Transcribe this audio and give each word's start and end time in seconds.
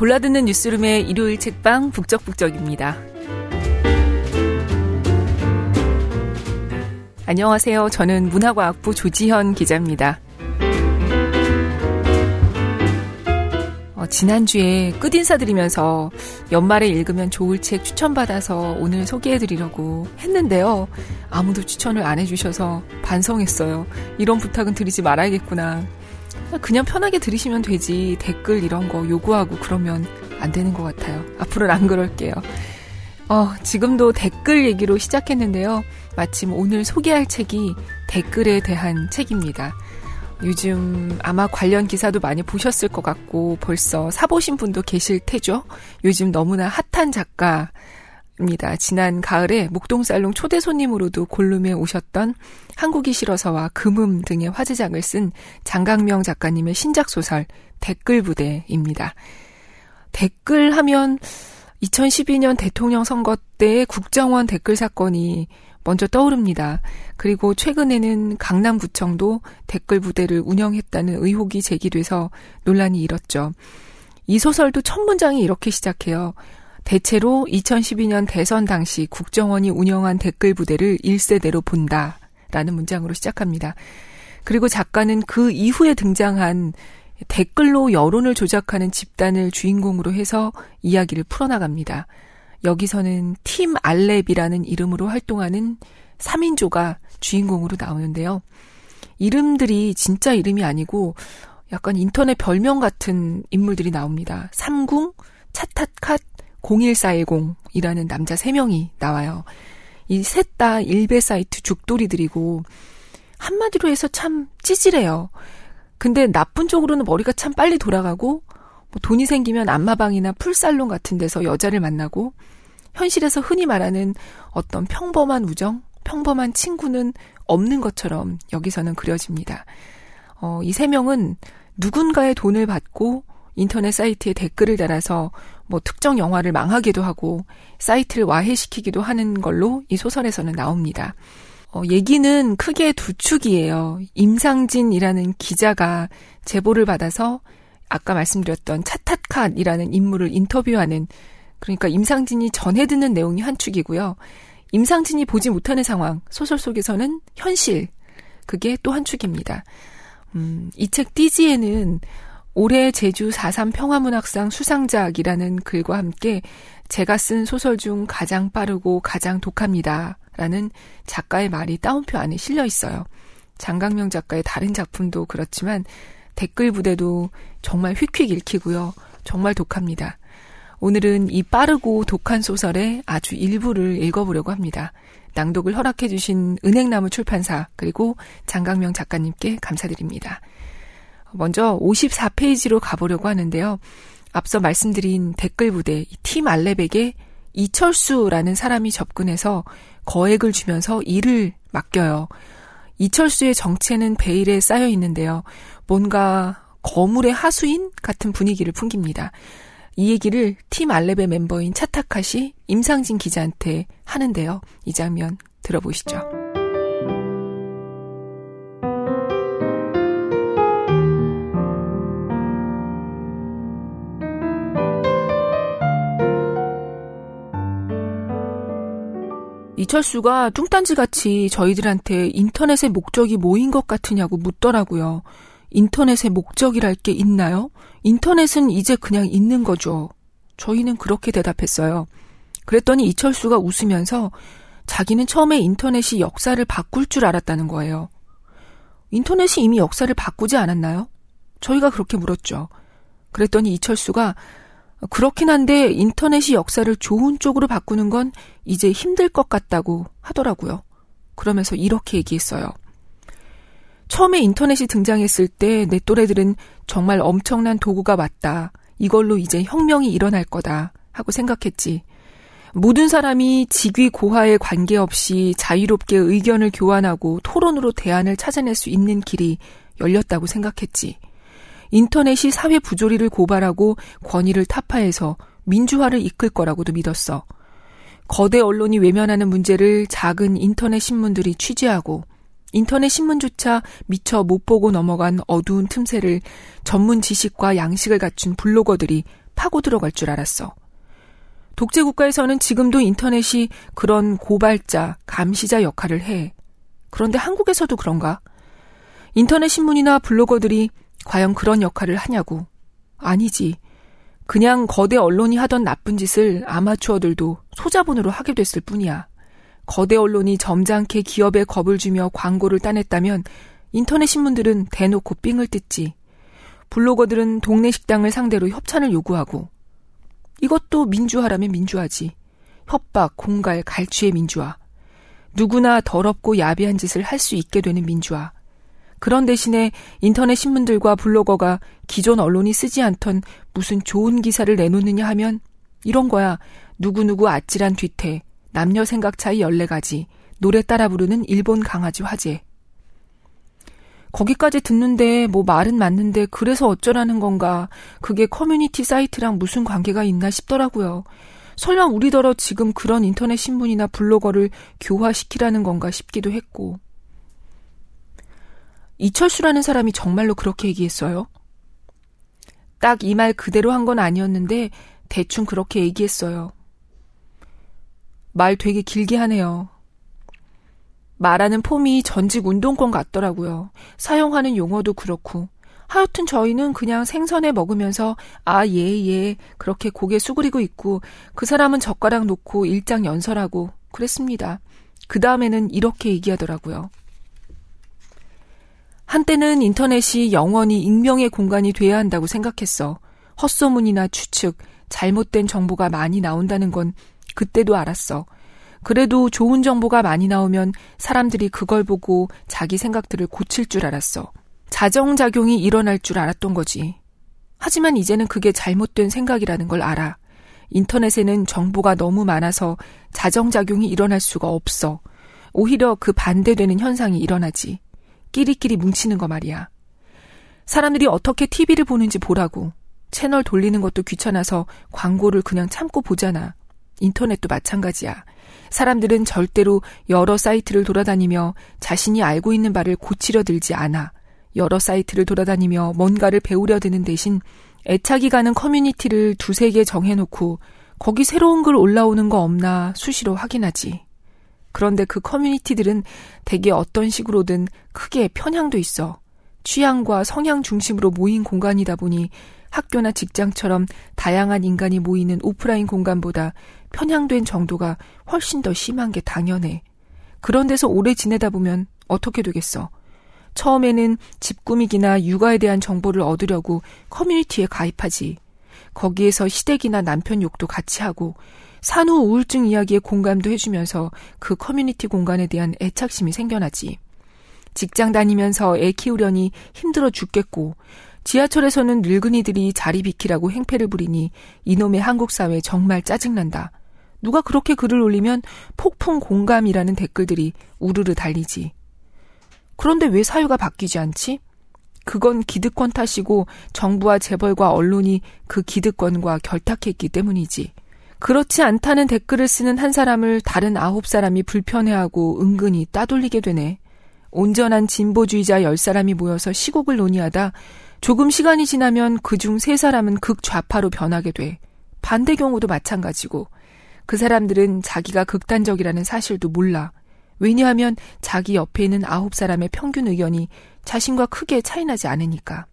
골라듣는 0.00 0.46
뉴스룸의 0.46 1.10
일요일 1.10 1.38
책방 1.38 1.90
북적북적입니다. 1.90 2.96
안녕하세요. 7.26 7.90
저는 7.90 8.30
문화과학부 8.30 8.94
조지현 8.94 9.52
기자입니다. 9.52 10.18
어, 13.94 14.06
지난주에 14.06 14.92
끝인사드리면서 14.92 16.10
연말에 16.50 16.88
읽으면 16.88 17.30
좋을 17.30 17.60
책 17.60 17.84
추천받아서 17.84 18.76
오늘 18.78 19.06
소개해드리려고 19.06 20.08
했는데요. 20.20 20.88
아무도 21.28 21.62
추천을 21.62 22.04
안 22.04 22.18
해주셔서 22.18 22.82
반성했어요. 23.02 23.86
이런 24.16 24.38
부탁은 24.38 24.72
드리지 24.72 25.02
말아야겠구나. 25.02 25.84
그냥 26.58 26.84
편하게 26.84 27.18
들으시면 27.18 27.62
되지 27.62 28.16
댓글 28.20 28.62
이런 28.62 28.88
거 28.88 29.08
요구하고 29.08 29.56
그러면 29.60 30.06
안 30.40 30.52
되는 30.52 30.72
것 30.72 30.82
같아요. 30.82 31.24
앞으로는 31.38 31.74
안 31.74 31.86
그럴게요. 31.86 32.32
어, 33.28 33.54
지금도 33.62 34.12
댓글 34.12 34.66
얘기로 34.66 34.98
시작했는데요. 34.98 35.84
마침 36.16 36.52
오늘 36.52 36.84
소개할 36.84 37.26
책이 37.26 37.74
댓글에 38.08 38.60
대한 38.60 39.08
책입니다. 39.10 39.72
요즘 40.42 41.18
아마 41.22 41.46
관련 41.46 41.86
기사도 41.86 42.18
많이 42.18 42.42
보셨을 42.42 42.88
것 42.88 43.02
같고 43.02 43.58
벌써 43.60 44.10
사보신 44.10 44.56
분도 44.56 44.82
계실 44.82 45.20
테죠. 45.20 45.64
요즘 46.04 46.32
너무나 46.32 46.68
핫한 46.68 47.12
작가 47.12 47.70
입니다. 48.40 48.74
지난 48.76 49.20
가을에 49.20 49.68
목동 49.70 50.02
살롱 50.02 50.32
초대 50.32 50.60
손님으로도 50.60 51.26
골룸에 51.26 51.72
오셨던 51.72 52.34
한국이 52.76 53.12
싫어서와 53.12 53.70
금음 53.74 54.22
등의 54.22 54.50
화제작을 54.50 55.02
쓴 55.02 55.32
장강명 55.64 56.22
작가님의 56.22 56.74
신작 56.74 57.10
소설 57.10 57.44
댓글 57.80 58.22
부대입니다. 58.22 59.14
댓글 60.12 60.76
하면 60.76 61.18
2012년 61.82 62.56
대통령 62.58 63.04
선거 63.04 63.36
때 63.58 63.84
국정원 63.84 64.46
댓글 64.46 64.76
사건이 64.76 65.48
먼저 65.84 66.06
떠오릅니다. 66.06 66.80
그리고 67.16 67.54
최근에는 67.54 68.36
강남구청도 68.36 69.40
댓글 69.66 70.00
부대를 70.00 70.42
운영했다는 70.44 71.24
의혹이 71.24 71.62
제기돼서 71.62 72.30
논란이 72.64 73.00
일었죠. 73.00 73.52
이 74.26 74.38
소설도 74.38 74.82
첫 74.82 75.00
문장이 75.00 75.40
이렇게 75.40 75.70
시작해요. 75.70 76.34
대체로 76.90 77.46
2012년 77.48 78.26
대선 78.28 78.64
당시 78.64 79.06
국정원이 79.08 79.70
운영한 79.70 80.18
댓글 80.18 80.54
부대를 80.54 80.96
1세대로 80.96 81.64
본다. 81.64 82.18
라는 82.50 82.74
문장으로 82.74 83.14
시작합니다. 83.14 83.76
그리고 84.42 84.66
작가는 84.66 85.22
그 85.22 85.52
이후에 85.52 85.94
등장한 85.94 86.72
댓글로 87.28 87.92
여론을 87.92 88.34
조작하는 88.34 88.90
집단을 88.90 89.52
주인공으로 89.52 90.12
해서 90.12 90.52
이야기를 90.82 91.22
풀어나갑니다. 91.28 92.08
여기서는 92.64 93.36
팀 93.44 93.76
알렙이라는 93.80 94.64
이름으로 94.64 95.06
활동하는 95.06 95.76
3인조가 96.18 96.96
주인공으로 97.20 97.76
나오는데요. 97.78 98.42
이름들이 99.18 99.94
진짜 99.94 100.32
이름이 100.32 100.64
아니고 100.64 101.14
약간 101.70 101.94
인터넷 101.94 102.36
별명 102.36 102.80
같은 102.80 103.44
인물들이 103.50 103.92
나옵니다. 103.92 104.48
삼궁, 104.50 105.12
차타캇, 105.52 106.29
01410이라는 106.62 108.06
남자 108.08 108.34
3명이 108.34 108.90
나와요. 108.98 109.44
이 110.08 110.22
셋 110.22 110.56
다 110.56 110.80
일베 110.80 111.20
사이트 111.20 111.62
죽돌이들이고 111.62 112.62
한마디로 113.38 113.88
해서 113.88 114.08
참 114.08 114.48
찌질해요. 114.62 115.30
근데 115.98 116.26
나쁜 116.26 116.68
쪽으로는 116.68 117.04
머리가 117.04 117.32
참 117.32 117.52
빨리 117.54 117.78
돌아가고 117.78 118.42
뭐 118.90 119.00
돈이 119.02 119.24
생기면 119.26 119.68
안마방이나 119.68 120.32
풀살롱 120.32 120.88
같은 120.88 121.16
데서 121.16 121.44
여자를 121.44 121.80
만나고 121.80 122.32
현실에서 122.94 123.40
흔히 123.40 123.66
말하는 123.66 124.14
어떤 124.50 124.84
평범한 124.84 125.44
우정, 125.44 125.82
평범한 126.04 126.52
친구는 126.54 127.12
없는 127.46 127.80
것처럼 127.80 128.38
여기서는 128.52 128.94
그려집니다. 128.96 129.64
어, 130.40 130.60
이 130.64 130.72
세 130.72 130.86
명은 130.88 131.36
누군가의 131.76 132.34
돈을 132.34 132.66
받고 132.66 133.22
인터넷 133.60 133.92
사이트에 133.92 134.32
댓글을 134.32 134.76
달아서 134.76 135.30
뭐 135.66 135.80
특정 135.84 136.18
영화를 136.18 136.50
망하기도 136.52 137.02
하고 137.02 137.44
사이트를 137.78 138.24
와해시키기도 138.24 139.02
하는 139.02 139.40
걸로 139.40 139.82
이 139.88 139.96
소설에서는 139.96 140.52
나옵니다. 140.52 141.14
어, 141.72 141.82
얘기는 141.88 142.56
크게 142.56 142.92
두 142.92 143.12
축이에요. 143.12 144.00
임상진이라는 144.14 145.34
기자가 145.38 146.08
제보를 146.44 146.84
받아서 146.84 147.40
아까 147.88 148.14
말씀드렸던 148.14 148.82
차타캇이라는 148.84 149.94
인물을 149.94 150.32
인터뷰하는 150.32 151.06
그러니까 151.60 151.88
임상진이 151.88 152.50
전해 152.50 152.86
듣는 152.86 153.12
내용이 153.12 153.42
한 153.42 153.56
축이고요. 153.56 154.16
임상진이 154.72 155.26
보지 155.26 155.50
못하는 155.50 155.82
상황, 155.82 156.20
소설 156.30 156.58
속에서는 156.58 157.20
현실, 157.36 157.88
그게 158.46 158.76
또 158.82 158.92
한 158.92 159.04
축입니다. 159.04 159.64
음, 160.34 160.70
이 160.76 160.88
책 160.88 161.14
띠지에는 161.14 162.00
올해 162.54 162.90
제주 162.90 163.30
4.3 163.30 163.72
평화문학상 163.72 164.50
수상작이라는 164.50 165.60
글과 165.60 165.96
함께 165.96 166.42
제가 166.88 167.16
쓴 167.16 167.44
소설 167.44 167.76
중 167.76 168.06
가장 168.08 168.50
빠르고 168.50 169.00
가장 169.00 169.40
독합니다. 169.40 170.18
라는 170.36 170.70
작가의 171.06 171.48
말이 171.48 171.76
따옴표 171.76 172.18
안에 172.18 172.36
실려 172.36 172.64
있어요. 172.64 173.04
장강명 173.58 174.10
작가의 174.10 174.42
다른 174.44 174.72
작품도 174.72 175.26
그렇지만 175.26 175.84
댓글 176.34 176.72
부대도 176.72 177.30
정말 177.62 177.94
휙휙 177.94 178.30
읽히고요. 178.30 178.94
정말 179.22 179.54
독합니다. 179.54 180.18
오늘은 180.80 181.30
이 181.30 181.42
빠르고 181.42 182.04
독한 182.04 182.40
소설의 182.40 183.02
아주 183.04 183.34
일부를 183.34 184.02
읽어보려고 184.02 184.50
합니다. 184.50 184.92
낭독을 185.34 185.76
허락해주신 185.76 186.58
은행나무 186.64 187.10
출판사 187.10 187.68
그리고 187.76 188.16
장강명 188.46 188.94
작가님께 188.94 189.58
감사드립니다. 189.60 190.40
먼저 191.32 191.78
54페이지로 191.80 192.78
가보려고 192.80 193.28
하는데요. 193.28 193.78
앞서 194.32 194.60
말씀드린 194.60 195.34
댓글 195.34 195.72
부대 195.72 196.04
팀 196.22 196.46
알렙에게 196.48 197.14
이철수라는 197.52 198.54
사람이 198.54 198.90
접근해서 198.92 199.64
거액을 200.04 200.52
주면서 200.52 201.02
일을 201.02 201.52
맡겨요. 201.72 202.28
이철수의 202.98 203.54
정체는 203.54 204.16
베일에 204.16 204.60
쌓여 204.60 204.86
있는데요. 204.88 205.42
뭔가 205.86 206.62
거물의 206.82 207.32
하수인 207.32 207.90
같은 208.02 208.32
분위기를 208.32 208.72
풍깁니다. 208.72 209.32
이 209.96 210.10
얘기를 210.10 210.56
팀 210.70 210.90
알렙의 210.90 211.26
멤버인 211.26 211.74
차타카시 211.74 212.54
임상진 212.68 213.18
기자한테 213.18 213.86
하는데요. 214.04 214.60
이 214.84 214.92
장면 214.92 215.36
들어보시죠. 215.62 216.49
이철수가 229.80 230.50
뚱딴지 230.50 230.94
같이 230.94 231.48
저희들한테 231.48 232.28
인터넷의 232.34 232.90
목적이 232.90 233.38
뭐인 233.38 233.70
것 233.70 233.86
같으냐고 233.86 234.36
묻더라고요. 234.36 235.22
인터넷의 235.70 236.30
목적이랄 236.30 236.96
게 236.96 237.12
있나요? 237.12 237.70
인터넷은 238.02 238.68
이제 238.68 238.94
그냥 238.94 239.26
있는 239.26 239.64
거죠. 239.64 240.10
저희는 240.58 240.98
그렇게 240.98 241.30
대답했어요. 241.30 242.06
그랬더니 242.66 243.06
이철수가 243.08 243.56
웃으면서 243.56 244.30
자기는 244.84 245.26
처음에 245.26 245.58
인터넷이 245.58 246.20
역사를 246.20 246.62
바꿀 246.66 247.06
줄 247.06 247.24
알았다는 247.24 247.66
거예요. 247.66 248.10
인터넷이 249.10 249.64
이미 249.64 249.78
역사를 249.78 250.12
바꾸지 250.12 250.58
않았나요? 250.58 251.08
저희가 251.60 251.88
그렇게 251.88 252.18
물었죠. 252.18 252.68
그랬더니 253.32 253.72
이철수가 253.72 254.34
그렇긴 255.08 255.48
한데 255.48 255.90
인터넷이 255.90 256.54
역사를 256.54 256.94
좋은 256.96 257.38
쪽으로 257.38 257.66
바꾸는 257.66 258.10
건 258.10 258.32
이제 258.64 258.92
힘들 258.92 259.28
것 259.28 259.48
같다고 259.48 260.06
하더라고요. 260.20 260.82
그러면서 261.34 261.74
이렇게 261.74 262.18
얘기했어요. 262.18 262.70
처음에 264.08 264.40
인터넷이 264.40 264.86
등장했을 264.86 265.48
때 265.48 265.86
내 265.86 265.98
또래들은 266.04 266.56
정말 266.86 267.20
엄청난 267.20 267.78
도구가 267.78 268.16
맞다. 268.16 268.72
이걸로 268.98 269.38
이제 269.38 269.62
혁명이 269.62 270.12
일어날 270.12 270.44
거다. 270.44 270.92
하고 271.12 271.32
생각했지. 271.32 272.02
모든 272.74 273.08
사람이 273.08 273.66
직위 273.70 274.10
고하에 274.10 274.58
관계없이 274.58 275.54
자유롭게 275.56 276.16
의견을 276.16 276.70
교환하고 276.72 277.40
토론으로 277.42 277.92
대안을 277.92 278.36
찾아낼 278.36 278.74
수 278.74 278.90
있는 278.90 279.20
길이 279.20 279.58
열렸다고 280.00 280.46
생각했지. 280.46 281.18
인터넷이 281.90 282.50
사회 282.50 282.78
부조리를 282.78 283.28
고발하고 283.28 283.96
권위를 284.24 284.64
타파해서 284.64 285.36
민주화를 285.64 286.20
이끌 286.20 286.50
거라고도 286.50 286.92
믿었어. 286.92 287.44
거대 288.28 288.60
언론이 288.60 288.98
외면하는 288.98 289.48
문제를 289.48 290.06
작은 290.06 290.56
인터넷 290.56 291.00
신문들이 291.00 291.56
취재하고 291.56 292.24
인터넷 292.72 293.08
신문조차 293.08 293.82
미처 294.06 294.44
못 294.44 294.64
보고 294.64 294.92
넘어간 294.92 295.40
어두운 295.48 295.88
틈새를 295.88 296.40
전문 296.84 297.20
지식과 297.20 297.76
양식을 297.76 298.18
갖춘 298.18 298.54
블로거들이 298.54 299.24
파고 299.56 299.80
들어갈 299.80 300.12
줄 300.12 300.30
알았어. 300.30 300.74
독재 301.74 302.02
국가에서는 302.02 302.58
지금도 302.58 303.00
인터넷이 303.00 303.68
그런 303.94 304.36
고발자, 304.36 305.16
감시자 305.26 305.82
역할을 305.82 306.22
해. 306.22 306.52
그런데 307.10 307.38
한국에서도 307.38 307.96
그런가? 307.96 308.40
인터넷 309.34 309.68
신문이나 309.68 310.18
블로거들이 310.20 310.90
과연 311.30 311.54
그런 311.54 311.80
역할을 311.80 312.16
하냐고. 312.16 312.66
아니지. 313.16 313.76
그냥 314.48 314.88
거대 314.88 315.16
언론이 315.16 315.58
하던 315.58 315.84
나쁜 315.84 316.16
짓을 316.16 316.64
아마추어들도 316.66 317.56
소자본으로 317.76 318.30
하게 318.30 318.52
됐을 318.52 318.82
뿐이야. 318.82 319.28
거대 319.86 320.16
언론이 320.16 320.58
점잖게 320.58 321.22
기업에 321.22 321.62
겁을 321.62 321.98
주며 321.98 322.30
광고를 322.32 322.80
따냈다면 322.80 323.44
인터넷 323.92 324.26
신문들은 324.26 324.86
대놓고 324.90 325.36
삥을 325.36 325.68
뜯지. 325.68 326.14
블로거들은 326.90 327.60
동네 327.60 327.92
식당을 327.92 328.32
상대로 328.32 328.68
협찬을 328.68 329.12
요구하고. 329.12 329.68
이것도 330.62 331.06
민주화라면 331.06 331.70
민주화지. 331.70 332.32
협박, 332.88 333.36
공갈, 333.36 333.84
갈취의 333.84 334.32
민주화. 334.32 334.78
누구나 335.54 336.00
더럽고 336.00 336.58
야비한 336.58 336.98
짓을 336.98 337.22
할 337.22 337.38
수 337.38 337.54
있게 337.54 337.80
되는 337.82 338.04
민주화. 338.04 338.50
그런 339.20 339.46
대신에 339.46 339.92
인터넷 340.20 340.56
신문들과 340.56 341.14
블로거가 341.14 341.78
기존 342.08 342.40
언론이 342.40 342.72
쓰지 342.72 343.02
않던 343.02 343.42
무슨 343.72 344.02
좋은 344.02 344.42
기사를 344.42 344.74
내놓느냐 344.74 345.26
하면 345.28 345.60
이런 346.04 346.28
거야. 346.28 346.58
누구누구 346.98 347.48
아찔한 347.48 347.94
뒤태, 347.94 348.42
남녀 348.72 349.04
생각 349.04 349.38
차이 349.38 349.60
14가지, 349.60 350.26
노래 350.58 350.82
따라 350.82 351.08
부르는 351.08 351.44
일본 351.46 351.80
강아지 351.80 352.22
화제. 352.22 352.62
거기까지 354.32 354.80
듣는데 354.80 355.46
뭐 355.46 355.62
말은 355.64 355.96
맞는데 355.96 356.46
그래서 356.50 356.86
어쩌라는 356.86 357.40
건가. 357.40 357.88
그게 358.20 358.46
커뮤니티 358.46 359.02
사이트랑 359.04 359.58
무슨 359.58 359.84
관계가 359.84 360.22
있나 360.22 360.50
싶더라고요. 360.50 361.24
설마 361.76 362.06
우리더러 362.06 362.54
지금 362.54 362.92
그런 362.92 363.24
인터넷 363.24 363.56
신문이나 363.56 364.06
블로거를 364.08 364.70
교화시키라는 365.00 365.82
건가 365.82 366.10
싶기도 366.10 366.52
했고. 366.52 366.98
이철수라는 369.20 369.82
사람이 369.82 370.12
정말로 370.12 370.54
그렇게 370.54 370.88
얘기했어요? 370.88 371.46
딱 373.00 373.22
이 373.22 373.34
말 373.34 373.52
그대로 373.52 373.92
한 373.92 374.04
건 374.04 374.18
아니었는데 374.18 374.90
대충 375.28 375.64
그렇게 375.64 376.00
얘기했어요. 376.00 376.72
말 378.52 378.76
되게 378.76 379.02
길게 379.02 379.36
하네요. 379.36 379.88
말하는 381.36 381.80
폼이 381.82 382.22
전직 382.22 382.66
운동권 382.66 383.10
같더라고요. 383.10 383.90
사용하는 384.18 384.76
용어도 384.76 385.12
그렇고. 385.14 385.68
하여튼 386.08 386.44
저희는 386.44 386.92
그냥 386.92 387.24
생선에 387.24 387.72
먹으면서 387.72 388.36
아, 388.64 388.86
예, 388.86 389.26
예. 389.26 389.56
그렇게 389.78 390.10
고개 390.10 390.38
수그리고 390.38 390.80
있고 390.80 391.20
그 391.54 391.64
사람은 391.66 392.00
젓가락 392.00 392.46
놓고 392.46 392.84
일장 392.86 393.24
연설하고 393.24 393.90
그랬습니다. 394.12 394.80
그 395.28 395.38
다음에는 395.40 395.90
이렇게 395.92 396.30
얘기하더라고요. 396.30 397.10
한때는 399.30 399.80
인터넷이 399.80 400.52
영원히 400.52 401.00
익명의 401.02 401.50
공간이 401.50 401.92
돼야 401.92 402.18
한다고 402.18 402.48
생각했어. 402.48 403.20
헛소문이나 403.62 404.26
추측, 404.26 404.76
잘못된 405.08 405.68
정보가 405.68 406.08
많이 406.08 406.40
나온다는 406.40 406.90
건 406.90 407.12
그때도 407.54 407.94
알았어. 407.94 408.44
그래도 409.04 409.48
좋은 409.48 409.84
정보가 409.84 410.22
많이 410.22 410.48
나오면 410.48 410.94
사람들이 411.18 411.68
그걸 411.68 412.02
보고 412.02 412.48
자기 412.66 412.98
생각들을 412.98 413.46
고칠 413.46 413.86
줄 413.86 414.04
알았어. 414.04 414.50
자정작용이 414.88 415.78
일어날 415.78 416.18
줄 416.18 416.40
알았던 416.40 416.74
거지. 416.74 417.14
하지만 417.78 418.16
이제는 418.16 418.48
그게 418.48 418.72
잘못된 418.72 419.30
생각이라는 419.30 419.86
걸 419.86 420.02
알아. 420.02 420.38
인터넷에는 420.90 421.66
정보가 421.66 422.16
너무 422.16 422.44
많아서 422.44 422.96
자정작용이 423.32 424.08
일어날 424.08 424.40
수가 424.40 424.66
없어. 424.66 425.20
오히려 425.72 426.16
그 426.16 426.32
반대되는 426.32 426.98
현상이 426.98 427.38
일어나지. 427.38 428.00
끼리끼리 428.52 428.96
뭉치는 428.96 429.38
거 429.38 429.48
말이야. 429.48 429.88
사람들이 430.86 431.26
어떻게 431.26 431.66
TV를 431.66 432.04
보는지 432.04 432.38
보라고. 432.38 432.92
채널 433.30 433.62
돌리는 433.62 434.00
것도 434.00 434.22
귀찮아서 434.24 434.86
광고를 435.12 435.62
그냥 435.62 435.88
참고 435.88 436.20
보잖아. 436.20 436.74
인터넷도 437.20 437.68
마찬가지야. 437.68 438.44
사람들은 438.90 439.44
절대로 439.44 440.02
여러 440.28 440.56
사이트를 440.56 441.04
돌아다니며 441.04 441.74
자신이 442.00 442.42
알고 442.42 442.72
있는 442.72 442.92
바를 442.92 443.14
고치려 443.16 443.62
들지 443.62 443.94
않아. 443.94 444.32
여러 444.76 444.98
사이트를 444.98 445.44
돌아다니며 445.44 446.14
뭔가를 446.16 446.60
배우려 446.60 446.98
드는 446.98 447.24
대신 447.24 447.60
애착이 448.06 448.48
가는 448.48 448.72
커뮤니티를 448.74 449.54
두세 449.56 449.90
개 449.90 450.04
정해놓고 450.04 450.80
거기 451.18 451.44
새로운 451.44 451.82
글 451.82 451.96
올라오는 451.96 452.48
거 452.48 452.62
없나 452.62 453.12
수시로 453.14 453.54
확인하지. 453.54 454.22
그런데 454.92 455.24
그 455.24 455.40
커뮤니티들은 455.40 456.24
대개 456.64 456.90
어떤 456.90 457.30
식으로든 457.30 457.88
크게 458.12 458.48
편향도 458.48 458.98
있어. 458.98 459.40
취향과 459.84 460.44
성향 460.44 460.82
중심으로 460.82 461.30
모인 461.30 461.64
공간이다 461.64 462.16
보니 462.16 462.50
학교나 462.90 463.32
직장처럼 463.32 464.06
다양한 464.34 464.84
인간이 464.84 465.20
모이는 465.20 465.60
오프라인 465.62 466.06
공간보다 466.06 466.74
편향된 467.12 467.64
정도가 467.64 468.18
훨씬 468.50 468.82
더 468.82 468.92
심한 468.92 469.32
게 469.32 469.40
당연해. 469.40 470.02
그런 470.60 470.86
데서 470.86 471.08
오래 471.08 471.34
지내다 471.34 471.70
보면 471.70 472.06
어떻게 472.28 472.62
되겠어? 472.62 473.10
처음에는 473.74 474.36
집 474.58 474.84
꾸미기나 474.84 475.44
육아에 475.44 475.78
대한 475.78 476.00
정보를 476.00 476.42
얻으려고 476.42 477.02
커뮤니티에 477.30 477.86
가입하지. 477.86 478.56
거기에서 479.14 479.68
시댁이나 479.68 480.22
남편 480.22 480.62
욕도 480.62 480.86
같이 480.86 481.22
하고 481.22 481.54
산후 482.02 482.32
우울증 482.34 482.86
이야기에 482.86 483.18
공감도 483.18 483.70
해주면서 483.70 484.30
그 484.58 484.74
커뮤니티 484.76 485.26
공간에 485.26 485.66
대한 485.66 485.94
애착심이 486.00 486.52
생겨나지. 486.52 487.18
직장 487.94 488.32
다니면서 488.32 488.98
애 488.98 489.12
키우려니 489.12 489.72
힘들어 489.94 490.30
죽겠고, 490.30 490.96
지하철에서는 491.44 492.22
늙은이들이 492.22 492.92
자리 492.92 493.22
비키라고 493.22 493.70
행패를 493.70 494.08
부리니 494.08 494.50
이놈의 494.84 495.20
한국 495.20 495.50
사회 495.50 495.80
정말 495.80 496.22
짜증난다. 496.22 496.92
누가 497.42 497.62
그렇게 497.62 497.94
글을 497.94 498.20
올리면 498.20 498.62
폭풍 498.96 499.40
공감이라는 499.40 500.14
댓글들이 500.14 500.72
우르르 500.98 501.34
달리지. 501.34 501.92
그런데 502.96 503.26
왜 503.26 503.42
사유가 503.42 503.76
바뀌지 503.76 504.18
않지? 504.18 504.58
그건 505.24 505.62
기득권 505.62 506.10
탓이고 506.10 506.66
정부와 506.92 507.38
재벌과 507.38 507.92
언론이 507.92 508.42
그 508.66 508.82
기득권과 508.82 509.60
결탁했기 509.62 510.28
때문이지. 510.28 510.92
그렇지 511.40 511.82
않다는 511.82 512.26
댓글을 512.26 512.68
쓰는 512.68 512.98
한 512.98 513.12
사람을 513.12 513.62
다른 513.62 513.96
아홉 513.96 514.26
사람이 514.26 514.62
불편해하고 514.62 515.62
은근히 515.62 516.06
따돌리게 516.12 516.60
되네. 516.60 516.98
온전한 517.50 518.06
진보주의자 518.06 518.82
열 518.82 518.96
사람이 518.96 519.34
모여서 519.34 519.72
시국을 519.72 520.16
논의하다 520.16 520.72
조금 521.20 521.50
시간이 521.50 521.86
지나면 521.86 522.38
그중 522.42 522.78
세 522.78 522.96
사람은 522.96 523.36
극좌파로 523.36 524.10
변하게 524.10 524.52
돼. 524.52 524.78
반대 525.22 525.56
경우도 525.56 525.86
마찬가지고 525.86 526.68
그 527.26 527.36
사람들은 527.36 528.02
자기가 528.02 528.44
극단적이라는 528.44 529.24
사실도 529.24 529.68
몰라. 529.68 530.12
왜냐하면 530.58 531.16
자기 531.40 531.74
옆에 531.74 532.04
있는 532.04 532.22
아홉 532.24 532.54
사람의 532.54 532.90
평균 532.92 533.26
의견이 533.26 533.68
자신과 534.04 534.46
크게 534.46 534.82
차이나지 534.82 535.26
않으니까. 535.26 535.86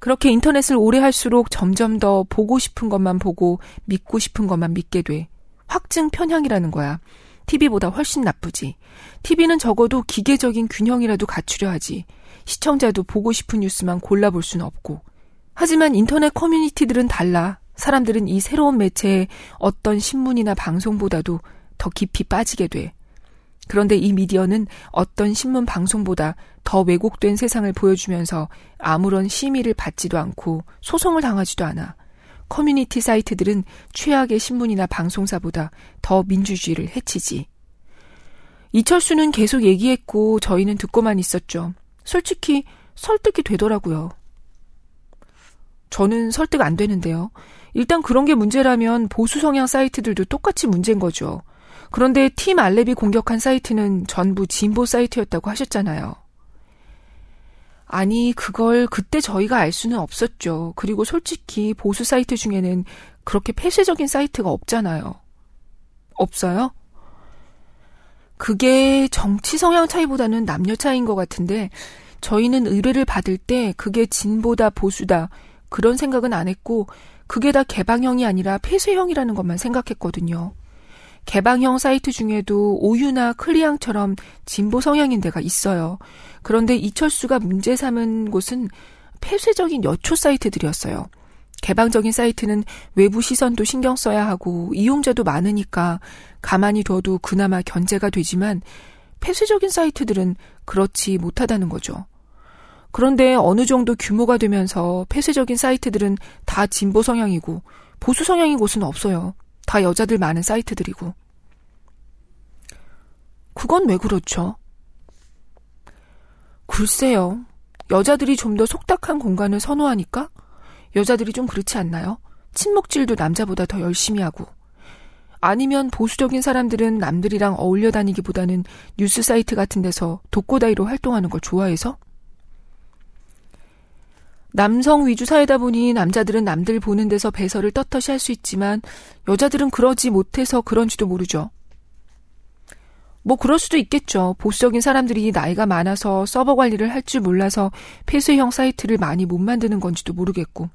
그렇게 0.00 0.30
인터넷을 0.30 0.76
오래 0.76 0.98
할수록 0.98 1.50
점점 1.50 1.98
더 1.98 2.24
보고 2.28 2.58
싶은 2.58 2.88
것만 2.88 3.18
보고 3.18 3.60
믿고 3.84 4.18
싶은 4.18 4.46
것만 4.46 4.72
믿게 4.72 5.02
돼. 5.02 5.28
확증 5.66 6.10
편향이라는 6.10 6.70
거야. 6.70 6.98
TV보다 7.46 7.88
훨씬 7.88 8.22
나쁘지. 8.22 8.76
TV는 9.22 9.58
적어도 9.58 10.02
기계적인 10.02 10.68
균형이라도 10.68 11.26
갖추려 11.26 11.70
하지. 11.70 12.06
시청자도 12.44 13.02
보고 13.02 13.32
싶은 13.32 13.60
뉴스만 13.60 14.00
골라볼 14.00 14.42
수는 14.42 14.64
없고. 14.64 15.02
하지만 15.54 15.94
인터넷 15.94 16.32
커뮤니티들은 16.32 17.08
달라. 17.08 17.58
사람들은 17.76 18.28
이 18.28 18.40
새로운 18.40 18.78
매체에 18.78 19.28
어떤 19.58 19.98
신문이나 19.98 20.54
방송보다도 20.54 21.40
더 21.78 21.90
깊이 21.90 22.24
빠지게 22.24 22.68
돼. 22.68 22.94
그런데 23.70 23.94
이 23.94 24.12
미디어는 24.12 24.66
어떤 24.90 25.32
신문 25.32 25.64
방송보다 25.64 26.34
더 26.64 26.80
왜곡된 26.80 27.36
세상을 27.36 27.72
보여주면서 27.72 28.48
아무런 28.78 29.28
심의를 29.28 29.74
받지도 29.74 30.18
않고 30.18 30.64
소송을 30.80 31.22
당하지도 31.22 31.64
않아. 31.66 31.94
커뮤니티 32.48 33.00
사이트들은 33.00 33.62
최악의 33.92 34.40
신문이나 34.40 34.88
방송사보다 34.88 35.70
더 36.02 36.24
민주주의를 36.24 36.88
해치지. 36.96 37.46
이철수는 38.72 39.30
계속 39.30 39.62
얘기했고 39.62 40.40
저희는 40.40 40.76
듣고만 40.76 41.20
있었죠. 41.20 41.72
솔직히 42.02 42.64
설득이 42.96 43.44
되더라고요. 43.44 44.10
저는 45.90 46.32
설득 46.32 46.60
안 46.62 46.74
되는데요. 46.74 47.30
일단 47.74 48.02
그런 48.02 48.24
게 48.24 48.34
문제라면 48.34 49.06
보수 49.06 49.38
성향 49.38 49.68
사이트들도 49.68 50.24
똑같이 50.24 50.66
문제인 50.66 50.98
거죠. 50.98 51.42
그런데 51.90 52.28
팀 52.36 52.58
알렙이 52.58 52.94
공격한 52.94 53.38
사이트는 53.38 54.06
전부 54.06 54.46
진보 54.46 54.86
사이트였다고 54.86 55.50
하셨잖아요. 55.50 56.14
아니, 57.92 58.32
그걸 58.36 58.86
그때 58.86 59.20
저희가 59.20 59.56
알 59.58 59.72
수는 59.72 59.98
없었죠. 59.98 60.74
그리고 60.76 61.04
솔직히 61.04 61.74
보수 61.74 62.04
사이트 62.04 62.36
중에는 62.36 62.84
그렇게 63.24 63.52
폐쇄적인 63.52 64.06
사이트가 64.06 64.48
없잖아요. 64.48 65.16
없어요? 66.14 66.72
그게 68.36 69.08
정치 69.08 69.58
성향 69.58 69.88
차이보다는 69.88 70.44
남녀 70.44 70.76
차이인 70.76 71.04
것 71.04 71.16
같은데, 71.16 71.70
저희는 72.20 72.68
의뢰를 72.68 73.04
받을 73.04 73.36
때 73.36 73.74
그게 73.76 74.06
진보다 74.06 74.70
보수다, 74.70 75.28
그런 75.68 75.96
생각은 75.96 76.32
안 76.32 76.46
했고, 76.46 76.86
그게 77.26 77.50
다 77.50 77.64
개방형이 77.64 78.24
아니라 78.24 78.58
폐쇄형이라는 78.58 79.34
것만 79.34 79.58
생각했거든요. 79.58 80.54
개방형 81.30 81.78
사이트 81.78 82.10
중에도 82.10 82.76
오유나 82.80 83.34
클리앙처럼 83.34 84.16
진보 84.46 84.80
성향인 84.80 85.20
데가 85.20 85.40
있어요. 85.40 86.00
그런데 86.42 86.74
이철수가 86.74 87.38
문제 87.38 87.76
삼은 87.76 88.32
곳은 88.32 88.68
폐쇄적인 89.20 89.84
여초 89.84 90.16
사이트들이었어요. 90.16 91.06
개방적인 91.62 92.10
사이트는 92.10 92.64
외부 92.96 93.22
시선도 93.22 93.62
신경 93.62 93.94
써야 93.94 94.26
하고 94.26 94.72
이용자도 94.74 95.22
많으니까 95.22 96.00
가만히 96.42 96.82
둬도 96.82 97.18
그나마 97.18 97.62
견제가 97.62 98.10
되지만 98.10 98.60
폐쇄적인 99.20 99.70
사이트들은 99.70 100.34
그렇지 100.64 101.18
못하다는 101.18 101.68
거죠. 101.68 102.06
그런데 102.90 103.36
어느 103.36 103.66
정도 103.66 103.94
규모가 103.96 104.36
되면서 104.36 105.06
폐쇄적인 105.08 105.56
사이트들은 105.56 106.16
다 106.44 106.66
진보 106.66 107.04
성향이고 107.04 107.62
보수 108.00 108.24
성향인 108.24 108.58
곳은 108.58 108.82
없어요. 108.82 109.34
다 109.70 109.84
여자들 109.84 110.18
많은 110.18 110.42
사이트들이고. 110.42 111.14
그건 113.54 113.88
왜 113.88 113.96
그렇죠? 113.98 114.56
글쎄요. 116.66 117.44
여자들이 117.88 118.34
좀 118.36 118.56
더 118.56 118.66
속닥한 118.66 119.20
공간을 119.20 119.60
선호하니까? 119.60 120.28
여자들이 120.96 121.32
좀 121.32 121.46
그렇지 121.46 121.78
않나요? 121.78 122.18
친목질도 122.52 123.14
남자보다 123.16 123.64
더 123.64 123.80
열심히 123.80 124.20
하고. 124.22 124.48
아니면 125.40 125.88
보수적인 125.90 126.42
사람들은 126.42 126.98
남들이랑 126.98 127.54
어울려 127.56 127.92
다니기보다는 127.92 128.64
뉴스 128.98 129.22
사이트 129.22 129.54
같은 129.54 129.82
데서 129.82 130.20
독고다이로 130.32 130.84
활동하는 130.84 131.30
걸 131.30 131.40
좋아해서? 131.40 131.96
남성 134.52 135.06
위주 135.06 135.24
사회다 135.24 135.58
보니 135.58 135.92
남자들은 135.92 136.44
남들 136.44 136.80
보는 136.80 137.08
데서 137.08 137.30
배설을 137.30 137.70
떳떳이 137.70 138.02
할 138.08 138.18
수 138.18 138.32
있지만 138.32 138.82
여자들은 139.28 139.70
그러지 139.70 140.10
못해서 140.10 140.60
그런지도 140.60 141.06
모르죠. 141.06 141.50
뭐 143.22 143.36
그럴 143.36 143.58
수도 143.58 143.76
있겠죠. 143.76 144.34
보수적인 144.38 144.80
사람들이 144.80 145.30
나이가 145.32 145.66
많아서 145.66 146.26
서버 146.26 146.54
관리를 146.56 146.90
할 146.90 147.02
줄 147.02 147.20
몰라서 147.20 147.70
폐쇄형 148.06 148.50
사이트를 148.50 148.98
많이 148.98 149.26
못 149.26 149.38
만드는 149.38 149.78
건지도 149.80 150.12
모르겠고. 150.14 150.68